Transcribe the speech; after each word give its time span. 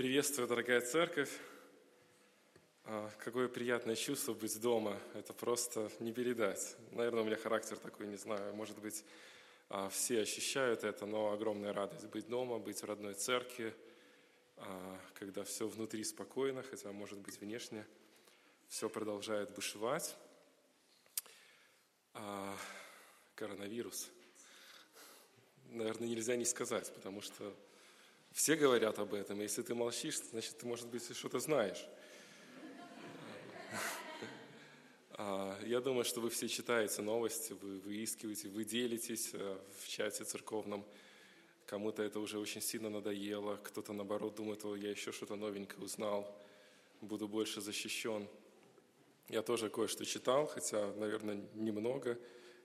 Приветствую, 0.00 0.48
дорогая 0.48 0.80
церковь. 0.80 1.30
А, 2.84 3.10
Какое 3.18 3.48
приятное 3.48 3.96
чувство 3.96 4.32
быть 4.32 4.58
дома. 4.58 4.98
Это 5.12 5.34
просто 5.34 5.90
не 6.00 6.10
передать. 6.10 6.74
Наверное, 6.92 7.20
у 7.20 7.26
меня 7.26 7.36
характер 7.36 7.76
такой, 7.76 8.06
не 8.06 8.16
знаю. 8.16 8.54
Может 8.54 8.78
быть, 8.78 9.04
а, 9.68 9.90
все 9.90 10.22
ощущают 10.22 10.84
это, 10.84 11.04
но 11.04 11.32
огромная 11.32 11.74
радость 11.74 12.06
быть 12.06 12.26
дома, 12.28 12.58
быть 12.58 12.80
в 12.80 12.84
родной 12.86 13.12
церкви, 13.12 13.74
а, 14.56 14.98
когда 15.16 15.44
все 15.44 15.68
внутри 15.68 16.02
спокойно, 16.02 16.62
хотя, 16.62 16.90
может 16.92 17.18
быть, 17.18 17.38
внешне 17.38 17.84
все 18.68 18.88
продолжает 18.88 19.54
бушевать. 19.54 20.16
Коронавирус. 23.34 24.08
Наверное, 25.66 26.08
нельзя 26.08 26.36
не 26.36 26.46
сказать, 26.46 26.90
потому 26.94 27.20
что 27.20 27.54
все 28.32 28.56
говорят 28.56 28.98
об 28.98 29.14
этом. 29.14 29.40
Если 29.40 29.62
ты 29.62 29.74
молчишь, 29.74 30.18
значит, 30.30 30.58
ты, 30.58 30.66
может 30.66 30.88
быть, 30.88 31.16
что-то 31.16 31.40
знаешь. 31.40 31.86
А, 35.12 35.58
Я 35.66 35.80
думаю, 35.80 36.04
что 36.04 36.20
вы 36.20 36.30
все 36.30 36.48
читаете 36.48 37.02
новости, 37.02 37.52
вы 37.52 37.78
выискиваете, 37.80 38.48
вы 38.48 38.64
делитесь 38.64 39.30
э, 39.34 39.58
в 39.78 39.88
чате 39.88 40.24
церковном. 40.24 40.84
Кому-то 41.66 42.02
это 42.02 42.18
уже 42.20 42.38
очень 42.38 42.62
сильно 42.62 42.90
надоело, 42.90 43.56
кто-то, 43.56 43.92
наоборот, 43.92 44.34
думает, 44.34 44.64
о, 44.64 44.74
я 44.74 44.90
еще 44.90 45.12
что-то 45.12 45.36
новенькое 45.36 45.84
узнал, 45.84 46.36
буду 47.00 47.28
больше 47.28 47.60
защищен. 47.60 48.26
Я 49.28 49.42
тоже 49.42 49.68
кое-что 49.68 50.04
читал, 50.04 50.46
хотя, 50.46 50.92
наверное, 50.94 51.40
немного. 51.54 52.18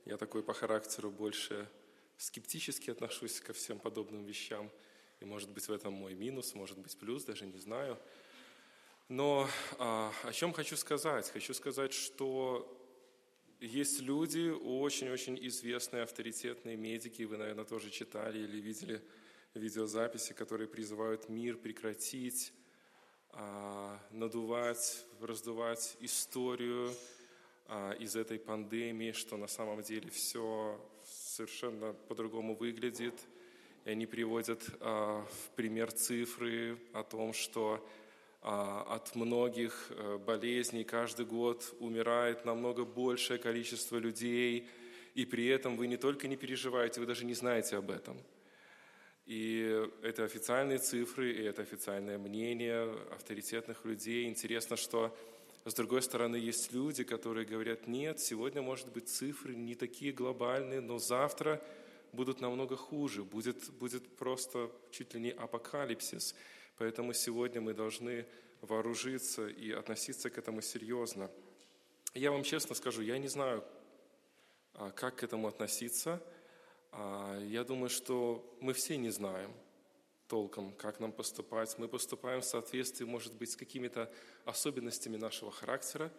Я 0.06 0.18
такой 0.18 0.42
по 0.42 0.54
характеру 0.54 1.12
больше 1.12 1.70
скептически 2.18 2.90
отношусь 2.90 3.40
ко 3.42 3.54
всем 3.54 3.78
подобным 3.78 4.24
вещам. 4.24 4.72
И, 5.20 5.26
может 5.26 5.50
быть, 5.50 5.68
в 5.68 5.72
этом 5.72 5.94
мой 5.94 6.14
минус, 6.14 6.54
может 6.56 6.78
быть, 6.78 6.98
плюс, 6.98 7.24
даже 7.24 7.46
не 7.46 7.58
знаю. 7.58 7.98
Но 9.08 9.48
а, 9.78 10.12
о 10.24 10.34
чем 10.34 10.52
хочу 10.52 10.76
сказать? 10.76 11.30
Хочу 11.30 11.54
сказать, 11.54 11.94
что 11.94 12.72
есть 13.60 14.02
люди, 14.02 14.50
очень-очень 14.50 15.38
известные, 15.48 16.04
авторитетные 16.04 16.76
медики, 16.76 17.24
вы, 17.24 17.38
наверное, 17.38 17.66
тоже 17.66 17.90
читали 17.90 18.40
или 18.40 18.60
видели 18.60 19.02
видеозаписи, 19.54 20.34
которые 20.34 20.68
призывают 20.68 21.30
мир 21.30 21.58
прекратить, 21.58 22.52
а, 23.30 24.00
надувать, 24.12 25.06
раздувать 25.22 25.98
историю 26.00 26.94
а, 27.68 27.92
из 27.94 28.16
этой 28.16 28.40
пандемии, 28.40 29.12
что 29.12 29.38
на 29.38 29.48
самом 29.48 29.82
деле 29.82 30.10
все 30.10 30.80
совершенно 31.04 31.94
по-другому 31.94 32.56
выглядит. 32.56 33.20
И 33.86 33.92
они 33.92 34.08
приводят 34.08 34.64
а, 34.80 35.24
в 35.24 35.50
пример 35.56 35.92
цифры 35.92 36.80
о 36.92 37.04
том, 37.04 37.34
что 37.34 37.88
а, 38.42 38.82
от 38.96 39.16
многих 39.16 39.92
э, 39.92 40.18
болезней 40.18 40.84
каждый 40.84 41.28
год 41.28 41.76
умирает 41.80 42.46
намного 42.46 42.84
большее 42.84 43.38
количество 43.38 43.98
людей, 43.98 44.68
и 45.14 45.26
при 45.26 45.46
этом 45.48 45.78
вы 45.78 45.86
не 45.86 45.98
только 45.98 46.28
не 46.28 46.36
переживаете, 46.36 47.00
вы 47.00 47.06
даже 47.06 47.26
не 47.26 47.36
знаете 47.36 47.78
об 47.78 47.92
этом. 47.92 48.18
И 49.28 49.88
это 50.02 50.24
официальные 50.24 50.80
цифры, 50.80 51.32
и 51.32 51.44
это 51.44 51.62
официальное 51.62 52.18
мнение 52.18 52.92
авторитетных 53.12 53.86
людей. 53.86 54.26
Интересно, 54.26 54.78
что 54.78 55.16
с 55.64 55.74
другой 55.76 56.02
стороны 56.02 56.36
есть 56.38 56.72
люди, 56.72 57.04
которые 57.04 57.46
говорят, 57.46 57.88
нет, 57.88 58.20
сегодня, 58.20 58.64
может 58.64 58.92
быть, 58.92 59.10
цифры 59.10 59.56
не 59.56 59.76
такие 59.76 60.12
глобальные, 60.12 60.82
но 60.82 60.98
завтра 60.98 61.62
будут 62.16 62.42
намного 62.42 62.76
хуже, 62.76 63.24
будет, 63.24 63.70
будет 63.74 64.16
просто 64.16 64.72
чуть 64.92 65.14
ли 65.14 65.20
не 65.20 65.32
апокалипсис. 65.32 66.36
Поэтому 66.78 67.14
сегодня 67.14 67.62
мы 67.62 67.74
должны 67.74 68.26
вооружиться 68.62 69.48
и 69.48 69.72
относиться 69.72 70.30
к 70.30 70.38
этому 70.38 70.62
серьезно. 70.62 71.30
Я 72.14 72.32
вам 72.32 72.44
честно 72.44 72.76
скажу, 72.76 73.02
я 73.02 73.18
не 73.18 73.28
знаю, 73.28 73.64
а, 74.74 74.92
как 74.92 75.18
к 75.18 75.24
этому 75.24 75.48
относиться. 75.48 76.22
А, 76.92 77.40
я 77.40 77.64
думаю, 77.64 77.90
что 77.90 78.58
мы 78.62 78.74
все 78.74 78.98
не 78.98 79.10
знаем 79.10 79.54
толком, 80.28 80.74
как 80.74 81.00
нам 81.00 81.12
поступать. 81.12 81.78
Мы 81.78 81.88
поступаем 81.88 82.42
в 82.42 82.46
соответствии, 82.46 83.06
может 83.06 83.34
быть, 83.36 83.52
с 83.52 83.56
какими-то 83.56 84.12
особенностями 84.46 85.18
нашего 85.18 85.52
характера. 85.52 86.12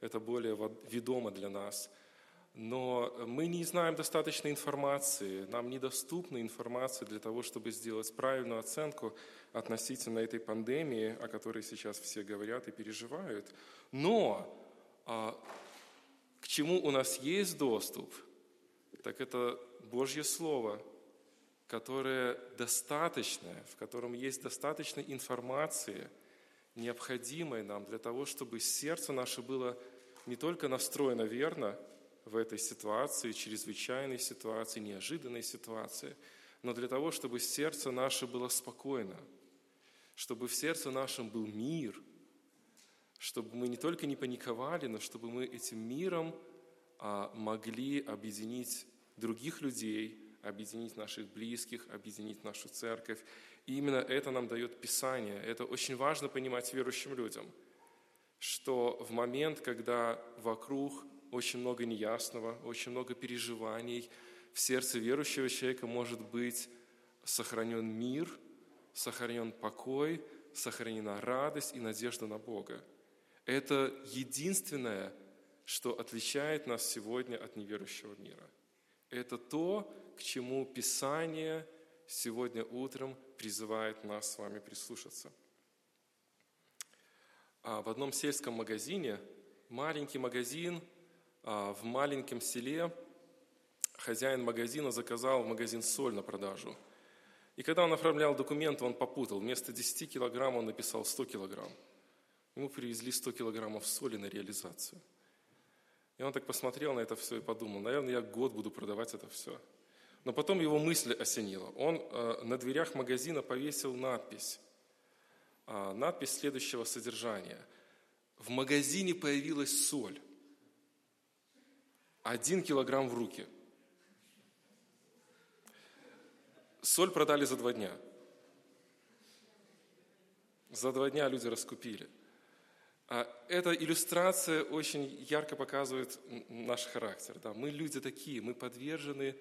Это 0.00 0.20
более 0.20 0.56
ведомо 0.90 1.30
для 1.30 1.48
нас. 1.48 1.90
Но 2.54 3.12
мы 3.26 3.48
не 3.48 3.64
знаем 3.64 3.96
достаточно 3.96 4.48
информации, 4.48 5.44
нам 5.46 5.68
недоступна 5.68 6.40
информация 6.40 7.06
для 7.06 7.18
того, 7.18 7.42
чтобы 7.42 7.72
сделать 7.72 8.14
правильную 8.14 8.60
оценку 8.60 9.12
относительно 9.52 10.20
этой 10.20 10.38
пандемии, 10.38 11.16
о 11.20 11.26
которой 11.26 11.64
сейчас 11.64 11.98
все 11.98 12.22
говорят 12.22 12.68
и 12.68 12.70
переживают. 12.70 13.52
Но 13.90 14.56
а, 15.04 15.36
к 16.40 16.46
чему 16.46 16.80
у 16.84 16.92
нас 16.92 17.18
есть 17.18 17.58
доступ, 17.58 18.14
так 19.02 19.20
это 19.20 19.58
Божье 19.90 20.22
Слово, 20.22 20.80
которое 21.66 22.38
достаточное, 22.56 23.64
в 23.72 23.76
котором 23.76 24.12
есть 24.12 24.44
достаточно 24.44 25.00
информации, 25.00 26.08
необходимой 26.76 27.64
нам 27.64 27.84
для 27.84 27.98
того, 27.98 28.26
чтобы 28.26 28.60
сердце 28.60 29.12
наше 29.12 29.42
было 29.42 29.76
не 30.26 30.36
только 30.36 30.68
настроено 30.68 31.22
верно 31.22 31.76
в 32.24 32.36
этой 32.36 32.58
ситуации, 32.58 33.32
чрезвычайной 33.32 34.18
ситуации, 34.18 34.80
неожиданной 34.80 35.42
ситуации, 35.42 36.16
но 36.62 36.72
для 36.72 36.88
того, 36.88 37.10
чтобы 37.10 37.40
сердце 37.40 37.90
наше 37.90 38.26
было 38.26 38.48
спокойно, 38.48 39.16
чтобы 40.14 40.48
в 40.48 40.54
сердце 40.54 40.90
нашем 40.90 41.28
был 41.28 41.46
мир, 41.46 42.00
чтобы 43.18 43.54
мы 43.54 43.68
не 43.68 43.76
только 43.76 44.06
не 44.06 44.16
паниковали, 44.16 44.86
но 44.86 45.00
чтобы 45.00 45.30
мы 45.30 45.44
этим 45.44 45.78
миром 45.78 46.34
а, 46.98 47.32
могли 47.34 48.00
объединить 48.00 48.86
других 49.16 49.60
людей, 49.60 50.18
объединить 50.42 50.96
наших 50.96 51.28
близких, 51.32 51.86
объединить 51.90 52.44
нашу 52.44 52.68
церковь. 52.68 53.22
И 53.66 53.76
именно 53.76 53.96
это 53.96 54.30
нам 54.30 54.46
дает 54.48 54.80
Писание. 54.80 55.40
Это 55.42 55.64
очень 55.64 55.96
важно 55.96 56.28
понимать 56.28 56.72
верующим 56.72 57.14
людям, 57.14 57.50
что 58.38 58.98
в 59.08 59.10
момент, 59.10 59.60
когда 59.60 60.22
вокруг 60.38 61.04
очень 61.34 61.58
много 61.58 61.84
неясного, 61.84 62.56
очень 62.64 62.92
много 62.92 63.14
переживаний, 63.14 64.08
в 64.52 64.60
сердце 64.60 64.98
верующего 64.98 65.48
человека 65.48 65.86
может 65.86 66.20
быть 66.20 66.68
сохранен 67.24 67.84
мир, 67.84 68.30
сохранен 68.92 69.50
покой, 69.50 70.24
сохранена 70.54 71.20
радость 71.20 71.74
и 71.74 71.80
надежда 71.80 72.28
на 72.28 72.38
Бога. 72.38 72.84
Это 73.46 73.92
единственное, 74.06 75.12
что 75.64 75.98
отличает 75.98 76.68
нас 76.68 76.86
сегодня 76.86 77.36
от 77.36 77.56
неверующего 77.56 78.14
мира. 78.16 78.48
Это 79.10 79.36
то, 79.36 79.92
к 80.16 80.22
чему 80.22 80.64
Писание 80.64 81.66
сегодня 82.06 82.64
утром 82.64 83.16
призывает 83.36 84.04
нас 84.04 84.32
с 84.32 84.38
вами 84.38 84.60
прислушаться. 84.60 85.32
А 87.62 87.82
в 87.82 87.88
одном 87.88 88.12
сельском 88.12 88.54
магазине, 88.54 89.18
маленький 89.68 90.18
магазин 90.18 90.80
в 91.44 91.78
маленьком 91.82 92.40
селе, 92.40 92.90
хозяин 93.92 94.42
магазина 94.42 94.90
заказал 94.90 95.42
в 95.42 95.46
магазин 95.46 95.82
соль 95.82 96.14
на 96.14 96.22
продажу. 96.22 96.76
И 97.56 97.62
когда 97.62 97.84
он 97.84 97.92
оформлял 97.92 98.34
документы, 98.34 98.84
он 98.84 98.94
попутал. 98.94 99.40
Вместо 99.40 99.72
10 99.72 100.12
килограмм 100.12 100.56
он 100.56 100.66
написал 100.66 101.04
100 101.04 101.24
килограмм. 101.26 101.70
Ему 102.56 102.68
привезли 102.68 103.12
100 103.12 103.32
килограммов 103.32 103.86
соли 103.86 104.16
на 104.16 104.26
реализацию. 104.26 105.00
И 106.18 106.22
он 106.22 106.32
так 106.32 106.46
посмотрел 106.46 106.94
на 106.94 107.00
это 107.00 107.16
все 107.16 107.36
и 107.36 107.40
подумал, 107.40 107.80
наверное, 107.80 108.12
я 108.14 108.20
год 108.20 108.52
буду 108.52 108.70
продавать 108.70 109.14
это 109.14 109.28
все. 109.28 109.60
Но 110.24 110.32
потом 110.32 110.60
его 110.60 110.78
мысль 110.78 111.12
осенила. 111.12 111.68
Он 111.76 111.96
э, 111.96 112.42
на 112.44 112.56
дверях 112.56 112.94
магазина 112.94 113.42
повесил 113.42 113.94
надпись. 113.94 114.60
Э, 115.66 115.92
надпись 115.92 116.30
следующего 116.30 116.84
содержания. 116.84 117.60
В 118.38 118.48
магазине 118.50 119.14
появилась 119.14 119.86
соль. 119.88 120.20
Один 122.24 122.62
килограмм 122.62 123.08
в 123.10 123.14
руки. 123.14 123.46
Соль 126.80 127.10
продали 127.10 127.44
за 127.44 127.56
два 127.56 127.74
дня. 127.74 127.92
За 130.70 130.90
два 130.90 131.10
дня 131.10 131.28
люди 131.28 131.46
раскупили. 131.46 132.08
А 133.08 133.28
эта 133.48 133.74
иллюстрация 133.74 134.62
очень 134.62 135.04
ярко 135.28 135.54
показывает 135.54 136.18
наш 136.48 136.86
характер. 136.86 137.38
Да? 137.42 137.52
Мы 137.52 137.68
люди 137.68 138.00
такие, 138.00 138.40
мы 138.40 138.54
подвержены 138.54 139.36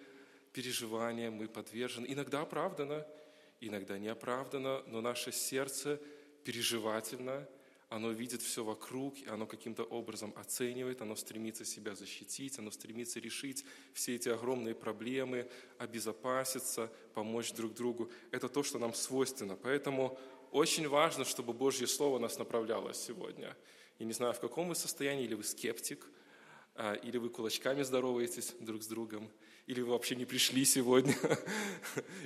переживаниям, 0.52 1.36
мы 1.36 1.48
подвержены, 1.48 2.06
иногда 2.10 2.42
оправданно, 2.42 3.08
иногда 3.62 3.98
неоправданно, 3.98 4.84
но 4.88 5.00
наше 5.00 5.32
сердце 5.32 6.02
переживательно, 6.44 7.48
оно 7.94 8.10
видит 8.10 8.42
все 8.42 8.64
вокруг, 8.64 9.20
и 9.20 9.28
оно 9.28 9.46
каким-то 9.46 9.84
образом 9.84 10.34
оценивает, 10.36 11.04
оно 11.04 11.16
стремится 11.16 11.64
себя 11.64 11.94
защитить, 11.94 12.58
оно 12.58 12.72
стремится 12.72 13.20
решить 13.20 13.64
все 13.94 14.16
эти 14.16 14.30
огромные 14.30 14.74
проблемы, 14.74 15.48
обезопаситься, 15.78 16.92
помочь 17.14 17.54
друг 17.54 17.76
другу. 17.76 18.12
Это 18.32 18.50
то, 18.50 18.64
что 18.64 18.80
нам 18.80 18.96
свойственно. 18.96 19.56
Поэтому 19.56 20.18
очень 20.52 20.88
важно, 20.88 21.24
чтобы 21.24 21.54
Божье 21.54 21.86
Слово 21.86 22.18
нас 22.18 22.40
направляло 22.40 22.96
сегодня. 22.96 23.56
Я 24.00 24.06
не 24.08 24.14
знаю, 24.14 24.34
в 24.34 24.40
каком 24.40 24.70
вы 24.70 24.76
состоянии, 24.76 25.26
или 25.26 25.36
вы 25.36 25.44
скептик, 25.44 26.08
а, 26.74 26.96
или 26.96 27.20
вы 27.20 27.30
кулачками 27.30 27.84
здороваетесь 27.84 28.56
друг 28.60 28.82
с 28.82 28.88
другом, 28.88 29.30
или 29.68 29.82
вы 29.82 29.92
вообще 29.92 30.16
не 30.16 30.26
пришли 30.26 30.66
сегодня, 30.66 31.16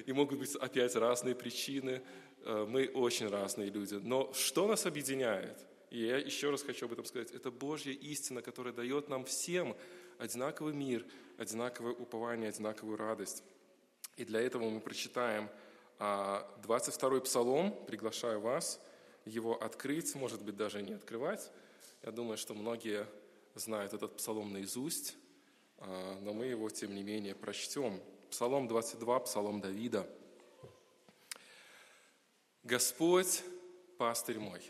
и 0.06 0.14
могут 0.14 0.40
быть 0.40 0.56
опять 0.56 0.96
разные 0.96 1.36
причины. 1.36 2.02
А, 2.44 2.66
мы 2.66 2.88
очень 2.88 3.28
разные 3.28 3.70
люди. 3.70 3.96
Но 3.96 4.34
что 4.34 4.68
нас 4.68 4.86
объединяет? 4.86 5.58
И 5.90 6.06
я 6.06 6.18
еще 6.18 6.50
раз 6.50 6.64
хочу 6.64 6.86
об 6.86 6.94
этом 6.94 7.06
сказать. 7.06 7.32
Это 7.32 7.52
Божья 7.52 7.94
истина, 7.94 8.42
которая 8.42 8.74
дает 8.74 9.08
нам 9.10 9.26
всем 9.26 9.76
одинаковый 10.18 10.74
мир, 10.74 11.06
одинаковое 11.38 11.94
упование, 11.94 12.50
одинаковую 12.50 12.98
радость. 12.98 13.44
И 14.18 14.26
для 14.26 14.42
этого 14.42 14.70
мы 14.70 14.82
прочитаем 14.82 15.50
22-й 16.00 17.18
а, 17.18 17.22
псалом. 17.22 17.86
Приглашаю 17.86 18.40
вас 18.40 18.82
его 19.26 19.62
открыть, 19.62 20.16
может 20.16 20.42
быть, 20.42 20.56
даже 20.56 20.82
не 20.82 20.94
открывать. 20.94 21.52
Я 22.04 22.12
думаю, 22.12 22.38
что 22.38 22.54
многие 22.54 23.06
знают 23.56 23.94
этот 23.94 24.18
псалом 24.18 24.54
наизусть, 24.54 25.16
но 25.78 26.34
мы 26.34 26.46
его, 26.46 26.70
тем 26.70 26.96
не 26.96 27.04
менее, 27.04 27.36
прочтем. 27.36 28.02
Псалом 28.30 28.68
22, 28.68 29.20
псалом 29.22 29.62
Давида. 29.62 30.08
«Господь, 32.64 33.44
пастырь 33.98 34.40
мой, 34.40 34.62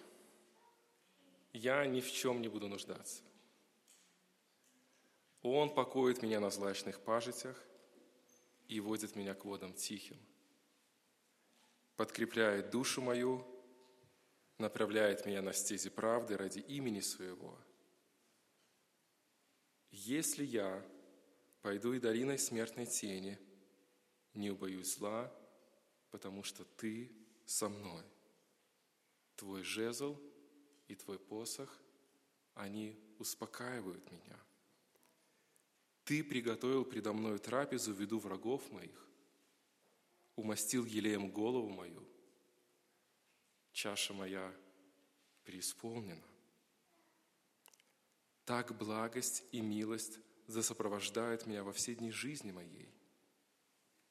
я 1.54 1.86
ни 1.88 2.02
в 2.02 2.12
чем 2.12 2.42
не 2.42 2.48
буду 2.48 2.68
нуждаться. 2.68 3.24
Он 5.42 5.74
покоит 5.74 6.22
меня 6.22 6.40
на 6.40 6.50
злачных 6.50 7.00
пажитях 7.00 7.60
и 8.68 8.80
водит 8.80 9.16
меня 9.16 9.34
к 9.34 9.46
водам 9.46 9.74
тихим. 9.74 10.18
Подкрепляет 11.96 12.70
душу 12.70 13.02
мою, 13.02 13.46
направляет 14.58 15.26
меня 15.26 15.42
на 15.42 15.54
стези 15.54 15.90
правды 15.90 16.38
ради 16.38 16.60
имени 16.60 17.00
Своего. 17.00 17.58
Если 19.90 20.44
я 20.44 20.86
пойду 21.62 21.94
и 21.94 22.00
долиной 22.00 22.38
смертной 22.38 22.86
тени, 22.86 23.40
не 24.34 24.52
убоюсь 24.52 24.96
зла, 24.96 25.34
потому 26.12 26.44
что 26.44 26.64
Ты 26.64 27.12
со 27.46 27.70
мной. 27.70 28.04
Твой 29.36 29.64
жезл 29.64 30.20
и 30.88 30.96
Твой 30.96 31.20
посох, 31.20 31.78
они 32.54 33.00
успокаивают 33.20 34.12
меня. 34.12 34.40
Ты 36.04 36.24
приготовил 36.24 36.86
предо 36.86 37.14
мною 37.14 37.40
трапезу 37.40 37.94
в 37.94 38.00
виду 38.00 38.18
врагов 38.18 38.72
моих, 38.72 39.08
умастил 40.36 40.86
елеем 40.86 41.30
голову 41.30 41.70
мою, 41.70 42.08
чаша 43.74 44.14
моя 44.14 44.54
преисполнена. 45.44 46.24
Так 48.46 48.78
благость 48.78 49.44
и 49.52 49.60
милость 49.60 50.20
засопровождают 50.48 51.46
меня 51.46 51.64
во 51.64 51.72
все 51.72 51.96
дни 51.96 52.12
жизни 52.12 52.52
моей, 52.52 52.90